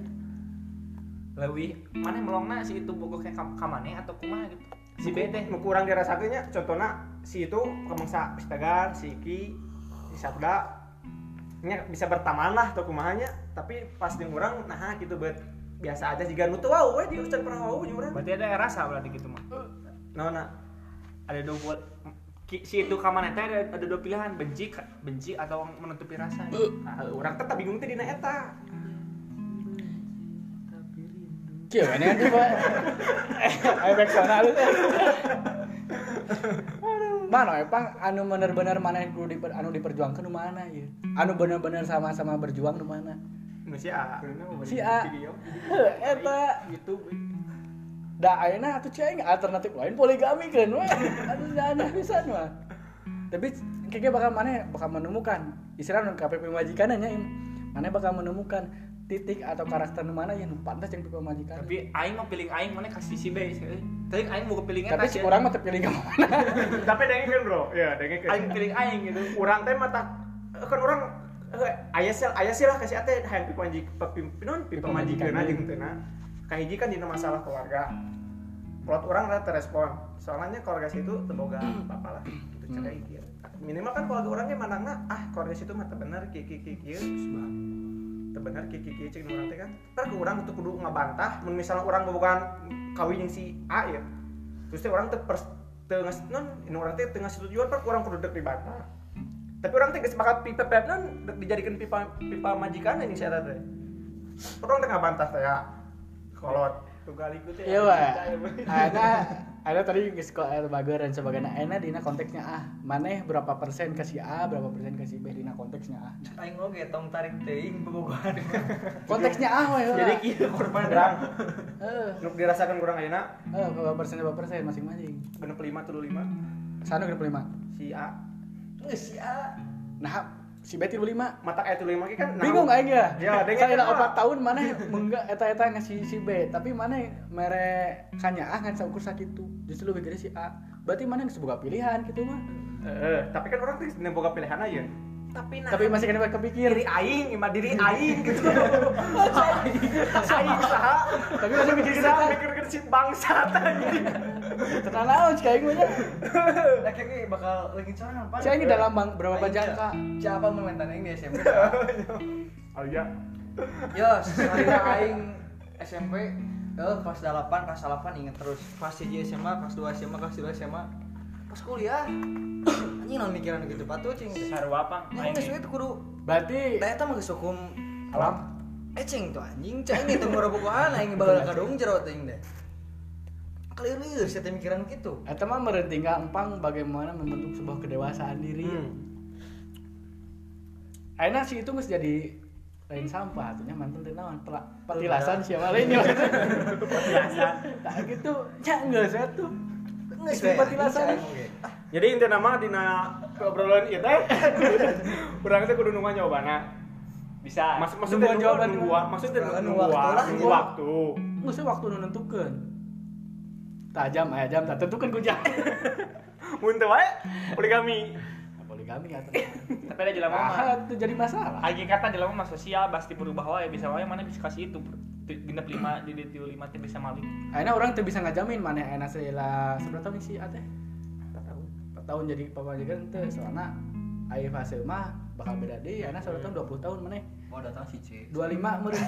lebih 1.32 1.80
mana 1.96 2.20
melongna 2.20 2.60
si 2.60 2.76
itu 2.76 2.92
bogoknya 2.92 3.32
ka, 3.32 3.40
ka 3.56 3.64
maneh 3.64 3.96
atau 3.96 4.12
kumaha? 4.20 4.52
Gitu. 4.52 4.64
Si 5.00 5.08
B 5.12 5.32
teh. 5.32 5.48
nu 5.48 5.60
kurang 5.64 5.88
dirasakeunnya 5.88 6.52
contohnya 6.52 6.88
si 7.24 7.48
itu 7.48 7.60
kemangsa 7.88 8.36
si 8.36 8.46
Tegar, 8.48 8.92
si 8.92 9.06
Iki, 9.16 9.40
si 10.12 10.16
Sabda. 10.20 10.80
Nya 11.62 11.86
bisa 11.88 12.10
berteman 12.10 12.52
lah 12.52 12.74
atau 12.74 12.84
kumahanya 12.84 13.32
tapi 13.56 13.86
pas 13.96 14.12
jeung 14.16 14.32
urang 14.32 14.68
nah 14.68 14.96
gitu 15.00 15.16
bet. 15.16 15.40
Biasa 15.80 16.14
aja 16.14 16.22
jika 16.28 16.46
nu 16.48 16.60
teu 16.60 16.70
wau 16.70 17.00
we 17.00 17.08
di 17.08 17.16
ucan 17.20 17.40
pernah 17.44 17.60
jeung 17.80 17.96
urang. 17.96 18.12
Berarti 18.12 18.32
ada 18.36 18.56
rasa 18.60 18.88
berarti 18.88 19.08
gitu 19.12 19.28
mah 19.28 19.42
naonna 20.12 20.44
ada 21.24 21.40
dua 21.40 21.56
buat 21.64 21.80
ki- 22.04 22.21
si 22.60 22.84
itu 22.84 22.96
ka 23.00 23.08
maneh 23.08 23.32
teh 23.32 23.40
ada, 23.48 23.72
ada 23.72 23.84
dua 23.88 24.00
pilihan 24.04 24.36
benci 24.36 24.68
benci 25.00 25.32
atau 25.32 25.64
menutupi 25.80 26.20
rasa 26.20 26.44
nah, 26.84 27.00
urang 27.08 27.40
tetap 27.40 27.56
bingung 27.56 27.80
teh 27.80 27.88
dina 27.88 28.04
eta 28.04 28.52
kan 31.72 32.04
ya 32.04 32.28
Pak. 32.28 32.48
Ayo 33.80 33.92
back 33.96 34.10
sana 34.12 34.44
lu. 34.44 34.52
Mana 37.32 37.64
Epang 37.64 37.96
anu 37.96 38.28
bener-bener 38.28 38.76
mana 38.76 39.00
yang 39.00 39.16
kudu 39.16 39.32
diper, 39.32 39.56
anu 39.56 39.72
diperjuangkan 39.72 40.20
nu 40.20 40.28
mana 40.28 40.68
ya? 40.68 40.84
Anu 41.16 41.32
bener-bener 41.32 41.88
sama-sama 41.88 42.36
berjuang 42.36 42.76
nu 42.76 42.84
mana? 42.84 43.16
nu 43.72 43.80
si 43.80 43.88
A 43.88 44.20
Si 44.68 44.76
A. 44.84 44.98
Eta 46.04 46.68
gitu 46.68 47.00
da 48.22 48.38
ayeuna 48.38 48.78
atuh 48.78 48.94
cing 48.94 49.18
alternatif 49.18 49.74
lain 49.74 49.98
poligami 49.98 50.46
kan 50.54 50.70
weh. 50.70 50.90
Aduh 51.26 51.50
jangan 51.58 51.90
pisan 51.90 52.24
mah. 52.30 52.48
Tapi 53.34 53.50
kayaknya 53.90 54.10
bakal 54.14 54.30
mana 54.30 54.62
bakal 54.70 54.88
menemukan. 54.94 55.58
Istilah 55.74 56.06
nu 56.06 56.14
KPP 56.14 56.46
majikan 56.46 56.94
nya 56.94 57.10
mana 57.74 57.90
bakal 57.90 58.14
menemukan 58.14 58.70
titik 59.10 59.42
atau 59.42 59.66
karakter 59.66 60.06
nu 60.06 60.14
mana 60.14 60.38
yang 60.38 60.54
nu 60.54 60.56
pantas 60.62 60.94
jeung 60.94 61.02
PPP 61.02 61.18
majikan. 61.18 61.56
tapi 61.66 61.90
aing 61.90 62.14
mau 62.14 62.30
pilih 62.30 62.46
aing 62.54 62.72
mana 62.78 62.86
kasih 62.94 63.18
si 63.18 63.28
B 63.34 63.58
tapi 64.06 64.22
aing 64.30 64.46
mau 64.46 64.62
kepilih 64.62 64.86
Tapi 64.86 65.08
si 65.10 65.18
orang 65.18 65.40
mah 65.42 65.50
terpilih 65.50 65.80
ke 65.82 65.90
mana? 65.90 66.28
tapi 66.88 67.02
dengekeun 67.10 67.42
bro. 67.42 67.62
Ya 67.74 67.98
dengekeun 67.98 68.30
aing 68.30 68.46
pilih 68.54 68.70
aing 68.70 69.00
gitu. 69.10 69.20
Urang 69.42 69.66
teh 69.66 69.74
mata 69.74 70.22
kan 70.62 70.78
urang 70.78 71.00
eh, 71.58 71.74
aya 71.98 72.12
sih 72.14 72.30
aya 72.30 72.52
sih 72.54 72.70
lah 72.70 72.78
kasih 72.78 73.02
ate 73.02 73.26
hayang 73.26 73.50
pipa 73.50 73.66
manjik 73.66 73.84
pinon 74.38 74.60
pipa 74.70 74.86
majikan 74.88 75.34
aja. 75.34 75.50
gitu 75.50 75.74
nah 75.74 76.21
kahiji 76.52 76.76
kan 76.76 76.92
dina 76.92 77.08
masalah 77.08 77.40
keluarga. 77.40 77.88
Plot 78.84 79.08
orang 79.08 79.32
rata 79.32 79.56
respon. 79.56 79.88
Soalnya 80.20 80.60
keluarga 80.60 80.92
situ 80.92 81.24
terboga 81.24 81.64
apa 81.88 82.20
lah 82.20 82.22
gitu 82.28 82.78
cerai 82.78 83.00
kieu 83.08 83.24
minimal 83.62 83.94
kan 83.94 84.04
keluarga 84.10 84.28
orangnya 84.38 84.56
manangna 84.58 85.06
ah 85.06 85.30
keluarga 85.30 85.54
situ 85.54 85.70
mah 85.74 85.86
bener 85.86 86.30
kieu 86.34 86.46
teu 86.46 88.40
bener 88.42 88.64
kieu 88.70 88.80
kieu 88.82 89.06
cek 89.10 89.26
urang 89.26 89.46
teh 89.50 89.58
kan? 89.58 89.70
Kan 89.98 90.04
ke 90.10 90.16
urang 90.18 90.36
tuh 90.46 90.54
kudu 90.54 90.78
ngabantah 90.82 91.42
misalnya 91.46 91.86
urang 91.86 92.02
bobogan 92.06 92.38
kawin 92.98 93.26
yang 93.26 93.30
si 93.30 93.54
A 93.70 93.86
ya. 93.90 94.02
Terus 94.70 94.86
orang 94.90 95.10
teu 95.10 95.20
ngas 96.02 96.18
non 96.30 96.46
ini 96.66 96.76
orang 96.78 96.94
teh 96.98 97.06
teu 97.10 97.22
ngasih 97.22 97.50
tujuan 97.50 97.66
kan 97.70 97.80
urang 97.86 98.02
kudu 98.02 98.18
dek 98.18 98.34
dibantah. 98.34 98.86
Tapi 99.62 99.74
orang 99.78 99.90
teh 99.94 100.02
bakal 100.14 100.42
pipa 100.42 100.64
pipa 100.66 100.86
non 100.90 101.26
dijadikan 101.38 101.78
pipa 101.78 102.14
pipa 102.18 102.50
majikan 102.58 102.98
ini 103.02 103.14
syarat 103.14 103.46
teh 103.46 103.58
orang 104.62 104.78
teh 104.82 104.88
ngabantah 104.90 105.28
teh 105.30 105.42
ya 105.42 105.81
kolot 106.42 106.74
tugal 107.02 107.30
ikut 107.30 107.54
ya 107.58 107.64
Iya, 107.64 107.80
Pak. 107.82 108.10
Ana 108.66 109.06
ada 109.62 109.80
tadi 109.82 110.10
geus 110.10 110.30
kok 110.30 110.42
aya 110.44 110.66
bager 110.66 110.98
dan 110.98 111.10
sebagainya. 111.10 111.50
Ana 111.50 111.78
dina 111.78 111.98
konteksnya 111.98 112.42
ah, 112.42 112.62
maneh 112.80 113.22
berapa 113.22 113.58
persen 113.58 113.94
ke 113.94 114.02
si 114.02 114.18
A, 114.18 114.46
berapa 114.46 114.70
persen 114.70 114.94
ke 114.94 115.02
si 115.02 115.18
B 115.18 115.30
dina 115.30 115.54
konteksnya 115.54 115.98
ah. 115.98 116.14
Aing 116.38 116.58
oge 116.58 116.82
tong 116.90 117.10
tarik 117.10 117.34
teuing 117.42 117.82
bobogohan. 117.82 118.38
Konteksnya 119.10 119.50
ah 119.50 119.66
we. 119.72 119.82
jadi 119.88 120.14
kieu 120.18 120.46
korban 120.50 120.86
berang 120.86 121.14
Heeh. 121.78 122.08
nu 122.18 122.28
dirasakan 122.34 122.78
kurang 122.78 122.98
ayeuna 122.98 123.38
Eh, 123.50 123.66
berapa 123.68 123.94
persen 123.94 124.18
berapa 124.18 124.34
persen 124.34 124.62
masing-masing. 124.62 125.14
genep 125.38 125.58
5 125.58 125.86
tuluh 125.86 126.02
5 126.02 126.86
Sana 126.86 127.06
genep 127.06 127.22
5. 127.22 127.78
si 127.78 127.90
A 127.90 128.06
si 128.90 129.14
A. 129.18 129.54
Nah, 129.98 130.41
si 130.62 130.78
B 130.78 130.86
35. 130.86 131.14
mata 131.42 131.62
5 131.66 131.82
ge 131.82 132.14
kan 132.14 132.28
Bingung 132.38 132.70
aing 132.70 132.88
ya. 132.88 133.12
Ya, 133.18 133.42
Saya 133.42 133.74
udah 133.76 134.14
4 134.14 134.18
tahun 134.18 134.38
mana 134.40 134.60
menggak 134.88 135.26
eta-eta 135.26 135.74
ngasih 135.74 136.06
si 136.06 136.22
B, 136.22 136.46
tapi 136.48 136.70
mana 136.70 137.02
mere 137.28 138.06
kanya 138.16 138.46
ah 138.48 138.62
ngan 138.62 138.78
saukur 138.78 139.02
sakitu. 139.02 139.42
Justru 139.66 139.90
lebih 139.90 140.06
gede 140.08 140.18
si 140.18 140.28
A. 140.32 140.54
Berarti 140.86 141.02
mana 141.02 141.26
geus 141.26 141.38
boga 141.38 141.58
pilihan 141.58 142.06
gitu 142.06 142.22
mah. 142.22 142.38
Eh, 142.82 143.20
tapi 143.30 143.46
kan 143.46 143.58
orang 143.58 143.78
teh 143.78 143.90
dina 143.90 144.10
boga 144.10 144.34
pilihan 144.34 144.58
aja 144.58 144.82
tapi 145.32 145.64
nah 145.64 145.70
Tapi 145.72 145.88
masih 145.88 146.06
kena 146.12 146.28
kepikir. 146.28 146.68
diri 146.76 146.84
aing 146.84 147.32
ima 147.32 147.48
diri 147.48 147.72
aing 147.72 148.20
gitu 148.20 148.42
aing 150.36 150.60
saha 150.60 150.96
Tapi 151.40 151.52
masih 151.56 151.72
mikir 151.72 151.92
kita. 151.96 152.10
mikirkeun 152.28 152.66
si 152.68 152.78
bangsat 152.84 153.48
anjing 153.56 154.04
Tenang 154.82 155.06
naon 155.06 155.32
cik 155.38 155.46
aing 155.48 155.64
mah 155.66 155.74
nya. 155.74 155.88
Lah 156.84 156.92
kayak 156.92 157.26
bakal 157.28 157.56
lagi 157.74 157.92
sorangan 157.96 158.26
pan. 158.30 158.38
Si 158.40 158.48
aing 158.48 158.62
dalam 158.66 158.90
bang 158.94 159.10
berapa 159.18 159.36
Aing 159.38 159.54
jangka? 159.54 159.88
Siapa 160.22 160.46
momentan 160.50 160.86
aing 160.90 161.04
di 161.06 161.12
SMP? 161.14 161.40
oh 162.78 162.84
iya 162.88 163.04
Yo, 163.92 164.10
salina 164.24 164.80
aing 164.96 165.18
SMP 165.82 166.32
eh 166.72 166.96
kelas 167.04 167.20
8, 167.20 167.52
kelas 167.52 167.80
8 167.84 168.20
inget 168.20 168.34
terus. 168.40 168.60
Kelas 168.80 168.96
1 168.96 169.28
SMA, 169.28 169.52
kelas 169.60 169.74
2 169.76 169.98
SMA, 170.00 170.16
kelas 170.16 170.34
3 170.40 170.56
SMA. 170.56 170.82
Pas 171.52 171.60
kuliah 171.60 172.08
anjing 173.04 173.18
naon 173.20 173.32
mikiran 173.36 173.60
gitu 173.68 173.84
patuh 173.84 174.16
cing. 174.16 174.32
sarua 174.48 174.88
apa 174.88 175.04
Yang 175.12 175.44
geus 175.44 175.60
itu 175.60 175.68
kudu 175.68 176.00
Berarti 176.24 176.80
da 176.80 176.96
eta 176.96 177.04
mah 177.04 177.18
geus 177.18 177.28
hukum 177.28 177.56
alam 178.16 178.48
eceng 178.96 179.32
tuh 179.36 179.44
anjing 179.44 179.84
cing 179.84 180.04
itu 180.08 180.26
ngorobogohan 180.28 180.96
aing 180.96 181.16
baheula 181.20 181.44
ka 181.44 181.52
dong 181.52 181.76
jero 181.76 182.00
teuing 182.04 182.24
deh. 182.24 182.40
Clear 183.72 183.96
saya 184.22 184.44
teh 184.44 184.52
mikiran 184.52 184.84
gitu. 184.84 185.24
eta 185.24 185.42
mah 185.42 185.56
meureun 185.56 185.88
tinggal 185.88 186.20
empang 186.20 186.60
bagaimana 186.60 187.10
membentuk 187.10 187.56
sebuah 187.56 187.80
kedewasaan 187.80 188.38
diri. 188.38 188.68
Hmm. 188.68 188.90
Ayeuna 191.16 191.40
si 191.40 191.58
itu 191.58 191.70
geus 191.70 191.86
jadi 191.86 192.36
lain 192.86 193.08
sampah 193.08 193.56
atunya 193.56 193.72
mantan 193.72 194.04
teh 194.04 194.12
naon 194.12 194.36
Pela- 194.42 194.68
petilasan 194.84 195.40
siapa 195.40 195.72
lain 195.72 195.88
ya 195.88 196.04
petilasan. 196.76 197.54
Tak 197.80 197.94
gitu 198.06 198.32
nya 198.60 198.74
geus 198.84 199.14
atuh 199.14 199.50
geus 200.12 200.28
Geus 200.30 200.40
we, 200.42 200.52
petilasan. 200.52 201.16
jadi 201.88 202.06
inti 202.12 202.26
nama 202.26 202.60
dina 202.60 202.84
obrolan 203.38 203.88
itu 203.88 204.12
urang 205.44 205.64
teh 205.64 205.72
kudu 205.72 205.90
nunggu 205.90 206.12
jawabana 206.12 206.68
bisa. 207.40 207.80
Maksud 207.80 207.98
maksudnya 207.98 208.36
Nungguan 208.36 208.36
nunggu 208.36 208.44
jawaban 208.44 208.68
nunggu 208.70 208.92
maksudnya 209.08 209.40
Nunggu 209.40 209.64
nunggu 209.64 209.82
waktu 209.88 210.22
nunggu 210.28 210.44
iya. 210.44 210.52
waktu. 210.52 210.90
Waktu 211.42 211.86
nentukeun 211.98 212.52
tak 213.92 214.08
jam 214.10 214.26
aya 214.32 214.48
jam 214.48 214.64
tak 214.64 214.80
tentukeun 214.80 215.12
ku 215.12 215.20
jam. 215.20 215.38
Mun 216.64 216.80
teu 216.80 216.88
wae 216.88 217.06
poligami. 217.54 218.16
Poligami 218.66 219.12
atuh 219.12 219.32
tapi 219.92 220.00
ada 220.08 220.12
jelema 220.16 220.36
mah 220.36 220.56
ah 220.56 220.74
itu 220.88 220.94
jadi 220.96 221.12
masalah. 221.12 221.60
Hakikatnya 221.60 222.16
jelema 222.16 222.32
mah 222.42 222.48
sosial 222.48 222.88
pasti 222.88 223.12
berubah 223.12 223.44
wae. 223.44 223.68
Bisa 223.68 223.92
wae 223.92 224.08
mana 224.08 224.24
bisa 224.24 224.40
kasih 224.40 224.72
itu. 224.72 224.80
Genep 225.28 225.68
lima 225.68 226.02
di 226.02 226.16
di 226.16 226.24
lima 226.40 226.66
teh 226.72 226.80
bisa 226.80 226.96
maling. 226.96 227.52
Akhirnya 227.52 227.76
orang 227.76 227.92
tuh 227.92 228.02
bisa 228.02 228.18
ngajamin 228.24 228.58
mana 228.58 228.80
enak 228.80 229.12
sela 229.12 229.76
seberapa 229.78 230.08
tahun 230.08 230.18
sih 230.18 230.36
ate 230.40 230.58
4 231.30 231.46
tahun. 231.46 231.64
4 231.94 232.10
tahun 232.10 232.22
jadi 232.32 232.44
pemajikan 232.50 232.98
tuh 233.12 233.28
soalnya 233.30 233.70
ayo 234.32 234.48
fase 234.48 234.80
mah 234.82 235.12
bakal 235.34 235.56
beda 235.56 235.76
deh 235.80 236.04
anak 236.04 236.20
soalnya 236.20 236.48
tahun 236.48 236.64
20 236.64 236.84
tahun 236.84 236.98
mana 237.02 237.20
Mau 237.52 237.60
datang 237.60 237.84
si 237.84 238.00
C. 238.00 238.32
25 238.32 238.48
meureun 238.80 238.96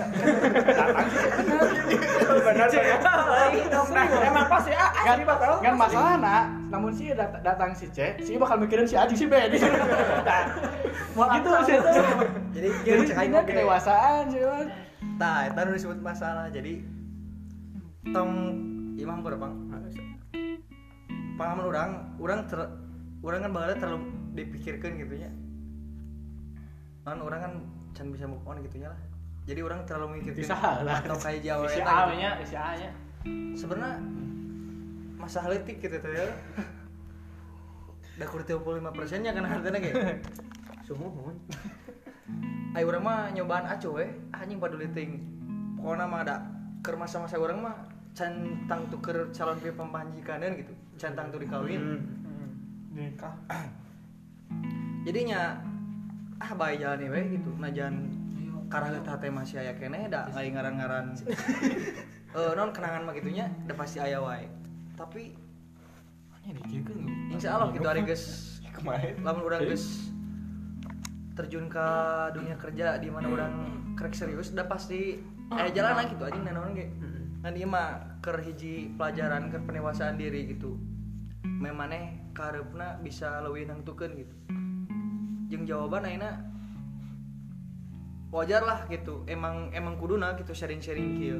datang 0.69 1.07
sih 1.09 1.21
bener 2.45 2.69
benar 2.69 2.69
nah 3.89 4.05
emang 4.21 4.47
pasti 4.53 4.73
ah 4.77 4.93
kan 4.93 5.19
bakal 5.25 5.53
kan 5.59 5.75
masalah 5.75 6.15
nak 6.21 6.45
namun 6.69 6.93
sih 6.93 7.17
dat- 7.17 7.41
datang 7.41 7.73
si 7.73 7.89
C 7.89 8.21
si 8.21 8.37
bakal 8.37 8.61
mikirin 8.61 8.85
si 8.85 9.01
Aji 9.01 9.17
si 9.17 9.25
B. 9.25 9.33
Di 9.49 9.57
sana 9.57 9.81
gitu 11.33 11.49
sih 11.65 11.77
Jadi 12.53 12.69
jadi 12.85 13.01
cek 13.07 13.17
aing 13.17 13.31
ini 13.31 13.39
oge. 13.39 13.49
kedewasaan 13.49 14.23
sih 14.29 14.41
man 14.45 14.69
tah 15.15 15.47
eta 15.47 15.61
nu 15.63 15.73
disebut 15.73 15.99
masalah. 15.99 16.47
Jadi 16.51 16.85
tong 18.11 18.33
imam 18.95 19.25
berapa 19.25 19.49
pengalaman 21.35 21.65
orang 21.65 21.91
orang 22.19 22.39
ter 22.45 22.61
orang 23.21 23.41
kan 23.41 23.51
bakal 23.51 23.69
terlalu 23.75 24.01
dipikirkan 24.35 24.99
gitu 24.99 25.14
nya 25.14 25.31
kan 27.05 27.20
orang 27.20 27.40
kan 27.40 27.53
can 27.94 28.09
bisa 28.11 28.25
move 28.27 28.42
on 28.49 28.59
gitu 28.64 28.81
nya 28.83 28.90
lah. 28.90 29.01
Jadi 29.44 29.61
orang 29.61 29.85
terlalu 29.85 30.25
mikirkan 30.25 30.40
Bisa 30.40 30.57
lah. 30.81 31.05
atau 31.05 31.20
kayak 31.20 31.44
Jawa 31.44 31.68
si 31.68 31.79
eta 31.85 31.92
A 31.92 32.01
gitu. 32.09 32.14
nya 32.16 32.31
si 32.49 32.55
A 32.57 32.68
nya 32.81 32.90
sebenarnya 33.55 34.01
masalah 35.20 35.53
letik 35.53 35.85
gitu 35.85 35.97
tuh 36.01 36.11
ya. 36.11 36.25
Udah 38.16 38.27
kurang 38.31 38.47
35 38.49 38.97
persennya 38.97 39.31
kan 39.37 39.44
harganya 39.44 39.81
kayak. 39.85 40.25
Sumuhun 40.88 41.37
ayo 42.75 42.90
orang 42.90 43.05
mah 43.07 43.20
nyobaan 43.31 43.68
acu 43.70 43.94
we 43.94 44.09
anjing 44.35 44.59
pada 44.59 44.75
liting 44.75 45.23
pokoknya 45.79 46.11
mah 46.11 46.20
ada 46.27 46.37
ke 46.83 46.90
masa-masa 46.99 47.38
orang 47.38 47.62
mah 47.62 47.77
centang 48.16 48.88
tuker 48.90 49.29
calon 49.31 49.61
pi 49.61 49.70
pempanjikanan 49.70 50.57
gitu. 50.57 50.73
Centang 50.97 51.29
tuh 51.29 51.38
dikawin. 51.38 52.01
Nikah 52.97 53.35
jadinya 55.05 55.61
ah 56.40 56.51
baik 56.57 56.81
jalan 56.81 57.12
we 57.12 57.23
gitu. 57.38 57.51
Najan 57.61 57.95
karena 58.73 58.99
teh 59.05 59.31
masih 59.31 59.61
aya 59.61 59.73
kene 59.77 60.09
da 60.11 60.27
ngai 60.33 60.51
ngaran-ngaran. 60.51 61.07
Eh 62.35 62.51
non 62.59 62.75
kenangan 62.75 63.07
mah 63.07 63.14
gitunya 63.14 63.47
udah 63.62 63.79
pasti 63.79 64.03
aya 64.03 64.19
wae. 64.19 64.51
Tapi 64.99 65.38
insya 67.31 67.55
Allah 67.55 67.71
gitu 67.71 67.87
hari 67.87 68.03
kemarin. 68.77 69.23
lamun 69.23 69.47
urang 69.47 69.62
geus 69.71 70.11
terjun 71.38 71.71
ke 71.71 71.87
dunia 72.35 72.59
kerja 72.59 72.99
di 72.99 73.07
mana 73.07 73.31
orang 73.31 73.55
krek 73.95 74.19
serius 74.19 74.51
udah 74.51 74.67
pasti 74.67 75.23
eh 75.55 75.71
jalan 75.71 75.95
lah 75.95 76.11
gitu 76.11 76.27
aja 76.27 76.35
ge. 76.75 76.90
Ngan 77.47 77.55
ieu 77.55 77.71
mah 77.71 78.19
keur 78.19 78.43
hiji 78.43 78.90
pelajaran 78.99 79.55
ke 79.55 79.62
penewasaan 79.62 80.19
diri 80.19 80.51
gitu. 80.51 80.75
Memane 81.47 82.35
kareupna 82.35 82.99
bisa 82.99 83.47
leuwih 83.47 83.71
nangtukeun 83.71 84.11
gitu 84.19 84.35
jeung 85.55 85.62
jawaban 85.62 86.03
ayeuna 86.03 86.35
wajar 88.35 88.67
lah 88.67 88.83
gitu. 88.90 89.23
Emang 89.31 89.71
emang 89.71 89.95
kuduna 89.95 90.35
gitu 90.35 90.51
sharing-sharing 90.51 91.14
kieu. 91.14 91.38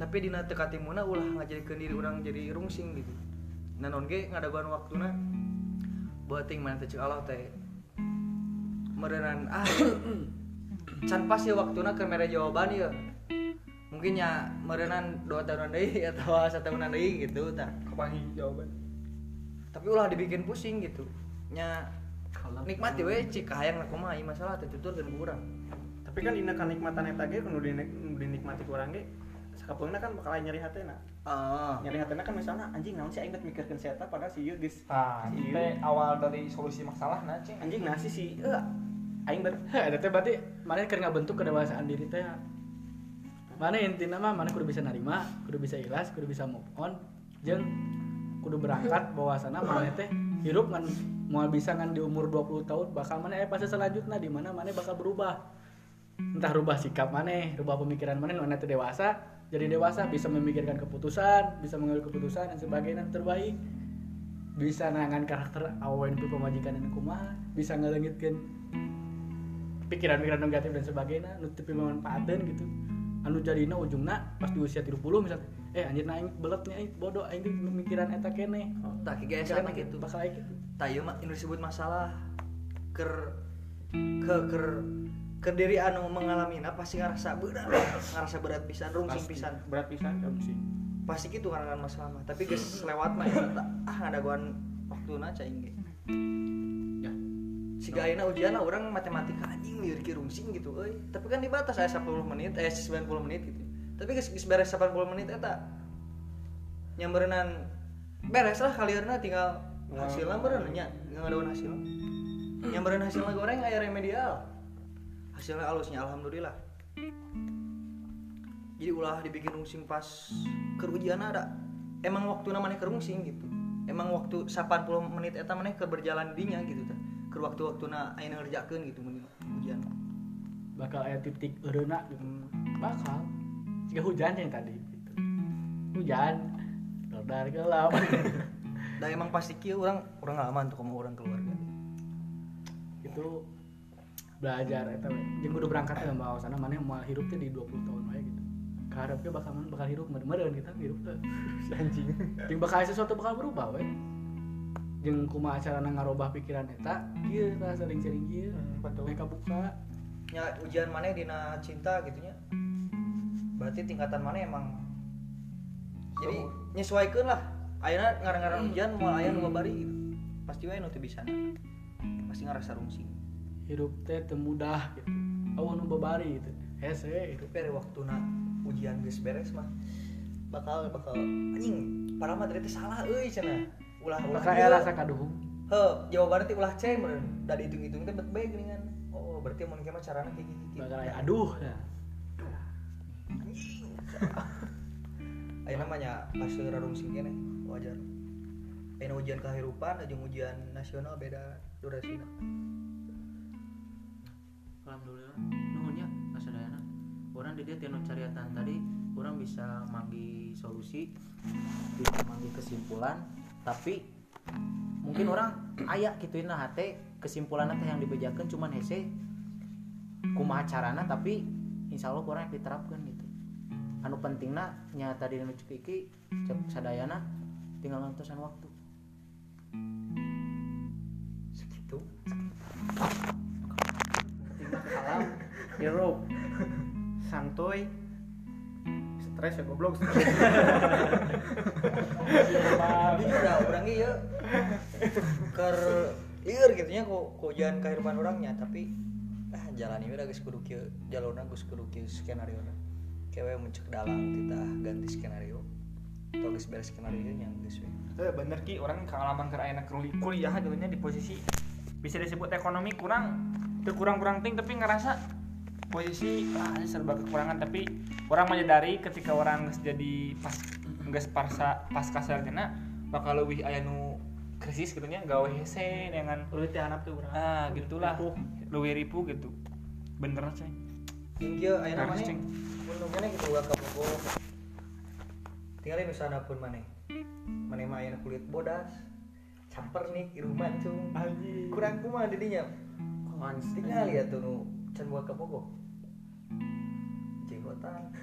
Tapi 0.00 0.24
dina 0.24 0.40
teu 0.48 0.56
katimuna 0.56 1.04
ulah 1.04 1.44
ngajadikeun 1.44 1.78
diri 1.78 1.92
urang 1.92 2.24
jadi 2.24 2.56
rungsing 2.56 2.96
gitu. 2.96 3.12
Nanon 3.76 4.08
ge 4.08 4.32
ngadaguan 4.32 4.72
waktuna? 4.72 5.12
Beuting 6.24 6.64
mana 6.64 6.80
teh 6.80 6.88
Allah 6.96 7.20
teh. 7.28 7.52
Merenan 8.96 9.52
ah 9.52 9.68
can 11.08 11.28
pas 11.28 11.44
ya 11.44 11.52
waktuna 11.52 11.92
ke 11.92 12.08
mere 12.08 12.24
jawaban 12.24 12.72
ya? 12.72 12.88
Mungkin 13.92 14.16
ya 14.18 14.48
merenan 14.64 15.22
dua 15.28 15.44
tahunan 15.44 15.70
deui 15.70 16.02
atau 16.10 16.48
satu 16.48 16.72
tahunan 16.72 16.88
deui 16.88 17.28
gitu 17.28 17.52
tah. 17.52 17.68
Kepangi 17.84 18.32
jawaban. 18.32 18.72
Tapi 19.70 19.86
ulah 19.92 20.08
dibikin 20.08 20.48
pusing 20.48 20.80
gitu. 20.80 21.04
Nya 21.52 21.92
nikmati 22.62 23.02
we 23.02 23.26
cik 23.26 23.50
hayang 23.50 23.82
na 23.82 23.86
kumaha 23.90 24.14
masalah 24.22 24.54
teh 24.54 24.70
tuturkeun 24.70 25.10
ku 25.10 25.26
urang 25.26 25.42
tapi 26.06 26.22
kan 26.22 26.38
dina 26.38 26.54
kanikmatan 26.54 27.10
eta 27.10 27.26
ge 27.26 27.42
kudu 27.42 27.58
nu 27.74 28.14
dinikmati 28.14 28.62
ku 28.62 28.78
urang 28.78 28.94
ge 28.94 29.02
sakapeungna 29.58 29.98
kan 30.02 30.12
bakal 30.18 30.36
nyeri 30.36 30.60
hatena. 30.60 30.96
Ah. 31.24 31.80
Nyeri 31.80 31.98
hatena 32.02 32.22
kan 32.26 32.34
misalnya 32.36 32.68
anjing 32.74 32.98
naon 32.98 33.08
sih 33.08 33.24
aing 33.24 33.32
teh 33.32 33.40
mikirkeun 33.40 33.78
si 33.80 33.88
eta 33.88 34.04
padahal 34.06 34.28
si 34.28 34.44
ieu 34.44 34.58
geus 34.60 34.84
ah 34.92 35.26
ieu. 35.32 35.56
awal 35.80 36.20
dari 36.20 36.50
solusi 36.50 36.84
masalah 36.84 37.22
nah 37.24 37.38
cing. 37.40 37.56
Anjing 37.62 37.82
nasi 37.86 38.08
si 38.10 38.24
eh 38.42 38.62
aing 39.30 39.40
ber 39.40 39.56
eta 39.88 39.98
teh 39.98 40.10
berarti 40.10 40.32
mana 40.68 40.84
keur 40.84 41.00
ngabentuk 41.00 41.40
kedewasaan 41.40 41.88
diri 41.88 42.06
teh. 42.10 42.22
Mana 43.54 43.78
intina 43.78 44.18
mah 44.18 44.34
mana 44.34 44.50
kudu 44.50 44.66
bisa 44.66 44.82
narima, 44.82 45.22
kudu 45.46 45.62
bisa 45.62 45.78
ikhlas, 45.78 46.10
kudu 46.10 46.26
bisa 46.26 46.42
move 46.42 46.66
on, 46.74 46.98
jeung 47.46 47.62
kudu 48.42 48.58
berangkat 48.58 49.14
bahwasana 49.14 49.62
mana 49.62 49.88
teh 49.94 50.10
hirup 50.42 50.68
ngan 50.68 50.84
mau 51.34 51.50
bisa 51.50 51.74
ngan 51.74 51.90
di 51.90 52.00
umur 52.00 52.30
20 52.30 52.70
tahun 52.70 52.86
bakal 52.94 53.18
mana 53.18 53.42
eh 53.42 53.50
fase 53.50 53.66
selanjutnya 53.66 54.22
di 54.22 54.30
mana 54.30 54.54
mana 54.54 54.70
bakal 54.70 54.94
berubah. 54.94 55.42
Entah 56.14 56.54
rubah 56.54 56.78
sikap 56.78 57.10
mana, 57.10 57.58
rubah 57.58 57.74
pemikiran 57.82 58.14
mana 58.22 58.38
mana 58.38 58.54
teh 58.54 58.70
dewasa, 58.70 59.18
jadi 59.50 59.66
dewasa 59.66 60.06
bisa 60.06 60.30
memikirkan 60.30 60.78
keputusan, 60.78 61.58
bisa 61.58 61.74
mengambil 61.74 62.06
keputusan 62.06 62.54
dan 62.54 62.58
sebagainya 62.62 63.10
terbaik. 63.10 63.58
Bisa 64.54 64.94
nangan 64.94 65.26
karakter 65.26 65.74
awen 65.82 66.14
itu 66.14 66.30
pemajikan 66.30 66.78
dan 66.78 66.86
kumaha, 66.94 67.34
bisa 67.58 67.74
ngelengitkeun 67.74 68.38
pikiran-pikiran 69.90 70.40
negatif 70.40 70.70
dan 70.72 70.84
sebagainya 70.86 71.30
nutupi 71.42 71.72
manfaatkan 71.76 72.38
gitu 72.48 72.64
anu 73.24 73.40
jadina 73.40 73.76
ujungna 73.76 74.36
pas 74.36 74.52
di 74.52 74.60
usia 74.60 74.84
30 74.84 75.00
misalnya 75.00 75.48
eh 75.74 75.84
anjir 75.84 76.06
aing 76.06 76.30
beletnya 76.38 76.74
aing 76.78 76.92
bodoh 77.02 77.26
aing 77.26 77.42
pemikiran 77.42 78.08
eta 78.14 78.30
kene. 78.30 78.70
Tah 79.02 79.14
kiga 79.18 79.42
Pikiran 79.42 79.66
esana 79.66 79.70
gitu 79.74 79.96
bakal 79.98 80.18
aing 80.22 80.34
gitu 80.38 80.54
ieu 80.84 81.02
mah 81.02 81.16
ini 81.22 81.34
disebut 81.34 81.58
masalah 81.58 82.14
ker 82.94 83.34
ke 83.94 84.36
ker 84.50 84.66
ke 85.42 85.50
diri 85.52 85.76
anu 85.76 86.08
mengalami 86.08 86.62
pasti 86.74 86.98
ngerasa 86.98 87.36
berat 87.36 87.68
ngerasa 88.14 88.36
berat 88.40 88.62
pisan 88.70 88.90
rungsing 88.94 89.26
pisan. 89.26 89.54
Berat 89.66 89.86
pisan 89.90 90.22
sih 90.40 90.56
pasti 91.04 91.28
gitu 91.28 91.52
karena 91.52 91.76
masalah 91.76 92.16
mah 92.16 92.24
tapi 92.24 92.48
geus 92.48 92.80
lewat 92.80 93.12
mah 93.12 93.28
ya 93.28 93.44
tak 93.52 93.66
ah 93.84 93.96
ngadaguan 94.08 94.56
waktuna 94.88 95.28
cai 95.36 95.52
ge 95.52 95.72
Ya. 97.04 97.12
si 97.80 97.92
ayeuna 97.92 98.28
ujian 98.28 98.56
lah 98.56 98.64
orang 98.64 98.88
matematika 98.88 99.44
anjing 99.48 99.84
ki 100.00 100.12
rungsing 100.16 100.52
gitu 100.56 100.72
tapi 101.12 101.26
kan 101.28 101.40
dibatas 101.44 101.76
aya 101.76 101.88
10 101.88 102.04
menit 102.24 102.56
eh 102.56 102.68
90 102.68 103.08
menit 103.24 103.44
gitu 103.44 103.64
tapi 103.94 104.10
geus 104.18 104.30
geus 104.30 104.46
beres 104.46 104.74
80 104.74 104.94
menit 105.14 105.30
eta 105.30 105.62
nyamberenan. 106.98 107.70
Beres 108.24 108.58
lah 108.64 108.72
kalieurna 108.72 109.20
tinggal 109.20 109.60
hasilna 109.92 110.40
beureun 110.40 110.72
nya 110.72 110.88
ngadaguan 111.12 111.52
hasil. 111.52 111.72
Nyambereun 112.72 113.04
hasilna 113.04 113.36
goreng 113.36 113.60
aya 113.60 113.78
remedial. 113.84 114.48
Hasilnya 115.36 115.68
alusnya 115.68 116.00
alhamdulillah. 116.02 116.54
Jadi 118.80 118.90
ulah 118.90 119.20
dibikin 119.20 119.52
rungsing 119.54 119.84
pas 119.84 120.04
kerugian 120.80 121.20
ada. 121.20 121.52
Emang 122.00 122.28
waktu 122.28 122.52
namanya 122.52 122.80
kerungsing 122.80 123.24
gitu. 123.24 123.46
Emang 123.84 124.08
waktu 124.12 124.48
80 124.48 125.12
menit 125.12 125.36
eta 125.36 125.52
maneh 125.52 125.76
keur 125.76 125.92
berjalan 125.92 126.32
dinya 126.32 126.64
gitu 126.64 126.88
tah 126.88 126.98
ke 127.28 127.36
waktu-waktu 127.36 127.84
na 127.90 128.16
ayeuna 128.16 128.40
ngerjakeun 128.40 128.88
gitu 128.88 129.00
mun 129.04 129.20
ujian. 129.60 129.80
Bakal 130.80 131.04
aya 131.04 131.20
titik 131.20 131.60
eureuna 131.60 132.08
gitu. 132.08 132.24
Bakal 132.80 133.43
jika 133.90 134.00
hujan 134.04 134.32
yang 134.36 134.50
tadi 134.52 134.74
gitu. 134.74 135.10
Hujan 136.00 136.34
rodar 137.12 137.46
gelap. 137.48 137.90
Da 139.00 139.10
emang 139.10 139.32
pasti 139.34 139.58
kieu 139.58 139.82
urang 139.82 140.06
urang 140.22 140.38
ngalaman 140.38 140.70
tuh 140.70 140.78
sama 140.78 140.92
orang 140.94 141.14
keluarga 141.18 141.54
itu 143.14 143.46
belajar 144.42 144.84
eta 144.90 145.08
we. 145.08 145.22
Jeung 145.40 145.54
kudu 145.56 145.66
berangkat 145.70 146.02
ke 146.02 146.12
bawa 146.12 146.36
sana 146.42 146.58
mana 146.58 146.76
mau 146.82 147.00
hirup 147.06 147.24
teh 147.30 147.38
di 147.38 147.48
20 147.48 147.86
tahun 147.86 148.02
wae 148.10 148.20
gitu. 148.20 148.42
Karepnya 148.92 149.30
bakal 149.32 149.50
mana 149.56 149.66
bakal 149.70 149.86
hirup 149.88 150.06
meureun 150.10 150.52
kita 150.52 150.70
hirup 150.76 150.98
teh. 151.06 151.16
Anjing. 151.78 152.06
Jeung 152.50 152.60
bakal 152.60 152.84
sesuatu 152.84 153.14
bakal 153.16 153.38
berubah 153.38 153.72
we. 153.78 153.82
Jeung 155.06 155.30
kumaha 155.30 155.62
carana 155.62 155.90
ngarobah 155.94 156.34
pikiran 156.34 156.66
eta 156.68 157.06
ieu 157.30 157.54
tah 157.56 157.72
sering-sering 157.78 158.24
ieu 158.28 158.52
mereka 158.82 159.24
buka. 159.24 159.72
Nya 160.34 160.50
ujian 160.66 160.90
maneh 160.90 161.14
dina 161.14 161.56
cinta 161.62 162.02
gitu 162.02 162.18
nya 162.18 162.34
berarti 163.64 163.82
tingkatan 163.88 164.20
mana 164.20 164.38
emang 164.44 164.64
jadi 166.20 166.38
nyesuaikeun 166.78 167.26
lah. 167.26 167.40
Ayeuna 167.84 168.16
ngaran-ngaran 168.24 168.72
ujian 168.72 168.96
moal 168.96 169.20
aya 169.20 169.28
nu 169.28 169.44
bari 169.52 169.84
gitu. 169.84 169.92
Pasti 170.48 170.64
wae 170.68 170.80
nu 170.80 170.88
teu 170.88 171.00
bisa. 171.02 171.20
Pasti 172.28 172.42
ngerasa 172.48 172.76
rungsing 172.76 173.08
hirup 173.68 173.92
teh 174.04 174.24
teu 174.24 174.36
mudah 174.36 174.94
gitu. 174.96 175.08
Awan 175.56 175.80
nu 175.80 175.88
babari 175.88 176.40
gitu 176.40 176.50
hese 176.82 177.38
tapi 177.40 177.56
ada 177.64 177.70
waktu 177.72 177.98
na 178.04 178.20
ujian 178.68 179.00
geus 179.00 179.22
beres 179.24 179.54
mah 179.56 179.64
bakal 180.52 180.92
bakal 180.92 181.16
anjing 181.16 182.04
padahal 182.20 182.44
mah 182.44 182.46
teh 182.50 182.60
salah 182.68 183.04
euy 183.08 183.32
cenah. 183.32 183.68
Ulah 184.04 184.20
ulah 184.20 184.44
aya 184.44 184.68
rasa 184.68 184.92
kaduhung. 184.92 185.32
Heuh 185.72 185.92
jawabannya 186.12 186.44
teh 186.44 186.56
ulah 186.56 186.72
C 186.76 187.00
meureun 187.00 187.24
da 187.48 187.56
dihitung-hitung 187.56 188.04
teh 188.04 188.12
bet 188.12 188.28
bae 188.32 188.44
geuningan 188.48 188.84
oh 189.16 189.40
berarti 189.40 189.64
mun 189.64 189.80
mah 189.80 190.02
carana 190.02 190.30
kayak 190.36 190.48
bakal 190.76 190.98
aya 191.00 191.12
aduh 191.20 191.52
ya. 191.60 191.74
Ayo 195.64 195.76
namanya 195.80 196.28
hasil 196.34 196.68
rarungsing 196.68 197.12
kene 197.14 197.32
wajar. 197.64 197.96
Ayo 198.98 199.16
ujian 199.20 199.40
kehidupan 199.40 200.02
jeung 200.10 200.24
ujian 200.26 200.56
nasional 200.74 201.14
beda 201.16 201.60
durasina. 201.78 202.26
Alhamdulillah. 204.84 205.36
Nuhunnya 205.72 206.06
kasadayana 206.36 206.80
orang 207.34 207.54
di 207.54 207.62
dia 207.68 207.76
tianu 207.78 208.00
cariatan 208.04 208.52
tadi 208.52 208.76
orang 209.14 209.38
bisa 209.38 209.86
manggi 209.88 210.52
solusi 210.58 211.14
bisa 212.00 212.18
manggi 212.26 212.48
kesimpulan 212.54 213.22
tapi 213.62 214.02
mungkin 215.04 215.30
orang 215.30 215.76
aya 215.86 216.16
gituin 216.18 216.50
hate. 216.50 217.14
Kesimpulan 217.24 217.72
teh 217.72 217.88
yang 217.88 218.04
dibejakan 218.04 218.44
cuman 218.52 218.68
hese 218.76 219.08
kumaha 220.36 220.68
carana 220.68 221.08
tapi 221.08 221.40
insya 221.88 222.10
Allah 222.10 222.26
kurang 222.26 222.52
diterapkan 222.52 223.00
gitu 223.06 223.13
anu 224.04 224.20
pentingna 224.20 224.76
nyata 224.92 225.24
di 225.32 225.40
nu 225.40 225.48
iki 225.56 226.12
cek 226.44 226.58
sadayana 226.68 227.24
tinggal 227.80 228.04
ngantosan 228.04 228.36
waktu 228.36 228.68
segitu 231.56 232.04
Salam. 234.84 235.22
hero 235.80 236.20
Santuy. 237.24 237.88
Stres 239.24 239.58
ya 239.58 239.64
goblok. 239.66 239.96
jujur 243.18 243.40
dah 243.40 243.56
orang 243.64 243.86
iya 243.88 244.12
ker 245.56 245.76
lieur 246.44 246.70
gitu 246.76 246.90
nya 246.92 247.02
kok 247.08 247.24
kok 247.40 247.52
jalan 247.56 247.76
kehidupan 247.80 248.14
orangnya 248.20 248.52
tapi 248.54 248.92
ah 249.56 249.64
jalan 249.74 250.02
ini 250.04 250.12
udah 250.14 250.26
geus 250.28 250.44
kudu 250.44 250.60
kieu 250.62 250.82
jalurna 251.08 251.46
geus 251.48 251.64
kudu 251.64 251.88
kieu 251.90 252.06
skenario 252.06 252.60
kewe 253.34 253.58
mencek 253.58 253.90
dalang 253.90 254.22
kita 254.22 254.60
ganti 254.86 255.08
skenario. 255.10 255.58
Atau 256.30 256.54
geus 256.54 256.70
beres 256.70 256.94
skenario 256.94 257.18
nya 257.34 257.50
we 257.50 257.66
Eh, 258.14 258.30
bener 258.30 258.62
ki. 258.62 258.78
Orang 258.78 259.10
pengalaman 259.10 259.50
ke 259.50 259.58
ayeuna 259.58 259.82
kuli- 259.90 260.14
kuliah 260.22 260.54
dulunya 260.62 260.86
di 260.86 260.94
posisi 260.94 261.34
bisa 261.98 262.22
disebut 262.22 262.54
ekonomi 262.54 262.94
kurang 262.94 263.50
itu 263.82 263.90
kurang 263.96 264.22
kurang 264.22 264.38
ting 264.46 264.54
tapi 264.54 264.78
ngerasa 264.78 265.18
posisi 265.90 266.46
ah 266.54 266.78
ini 266.78 266.86
serba 266.86 267.18
kekurangan. 267.18 267.58
Tapi 267.58 267.82
orang 268.30 268.46
menyadari 268.54 269.02
ketika 269.02 269.34
orang 269.34 269.66
jadi 269.82 270.38
pas 270.38 270.54
geus 271.10 271.26
parsa 271.26 271.90
pas 271.90 272.06
kasarjana 272.06 272.70
bakal 273.10 273.34
lebih 273.42 273.66
aya 273.66 273.82
nu 273.82 274.14
krisis 274.62 274.94
gitu 274.94 275.04
nya 275.10 275.26
gawe 275.26 275.50
hese 275.50 276.14
dengan 276.14 276.46
teh 276.50 276.80
anak 276.80 277.02
tuh 277.02 277.18
urang. 277.18 277.34
ah 277.34 277.66
gitulah 277.74 278.14
lebih 278.70 278.94
ripu 278.94 279.26
gitu. 279.26 279.50
Bener 280.22 280.46
sih 280.54 280.70
kieu 281.42 281.74
ayeuna 281.82 282.14
Harus, 282.14 282.30
keneh 282.84 283.28
gitu 283.32 283.46
ulah 283.52 283.64
ka 283.64 283.74
Bogo 283.80 284.04
tinggalin 285.84 286.08
misalnya 286.08 286.40
pun 286.48 286.56
maneh. 286.60 286.84
Mah 287.68 287.76
ayeuna 288.00 288.16
kulit 288.24 288.40
bodas 288.48 288.88
camper 289.68 290.08
nih 290.12 290.28
iruh 290.36 290.52
mancung. 290.52 291.12
Kurang 291.72 292.00
kumaha 292.00 292.26
didinya 292.28 292.64
tinggal 293.76 294.08
ya 294.08 294.24
tuh 294.32 294.40
nu 294.40 294.64
can 294.96 295.12
buat 295.12 295.28
ka 295.28 295.36
Bogo 295.36 295.68
jenggotan. 297.48 298.12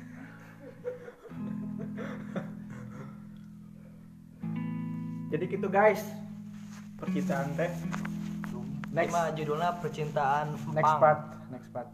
Jadi 5.31 5.47
gitu 5.47 5.69
guys. 5.69 6.03
Percintaan 6.97 7.55
teh. 7.57 7.71
Next. 8.91 9.15
Judulnya 9.37 9.71
percintaan 9.79 10.47
next 10.75 10.85
empang. 10.85 10.99
part 10.99 11.21
next 11.53 11.69
part 11.71 11.87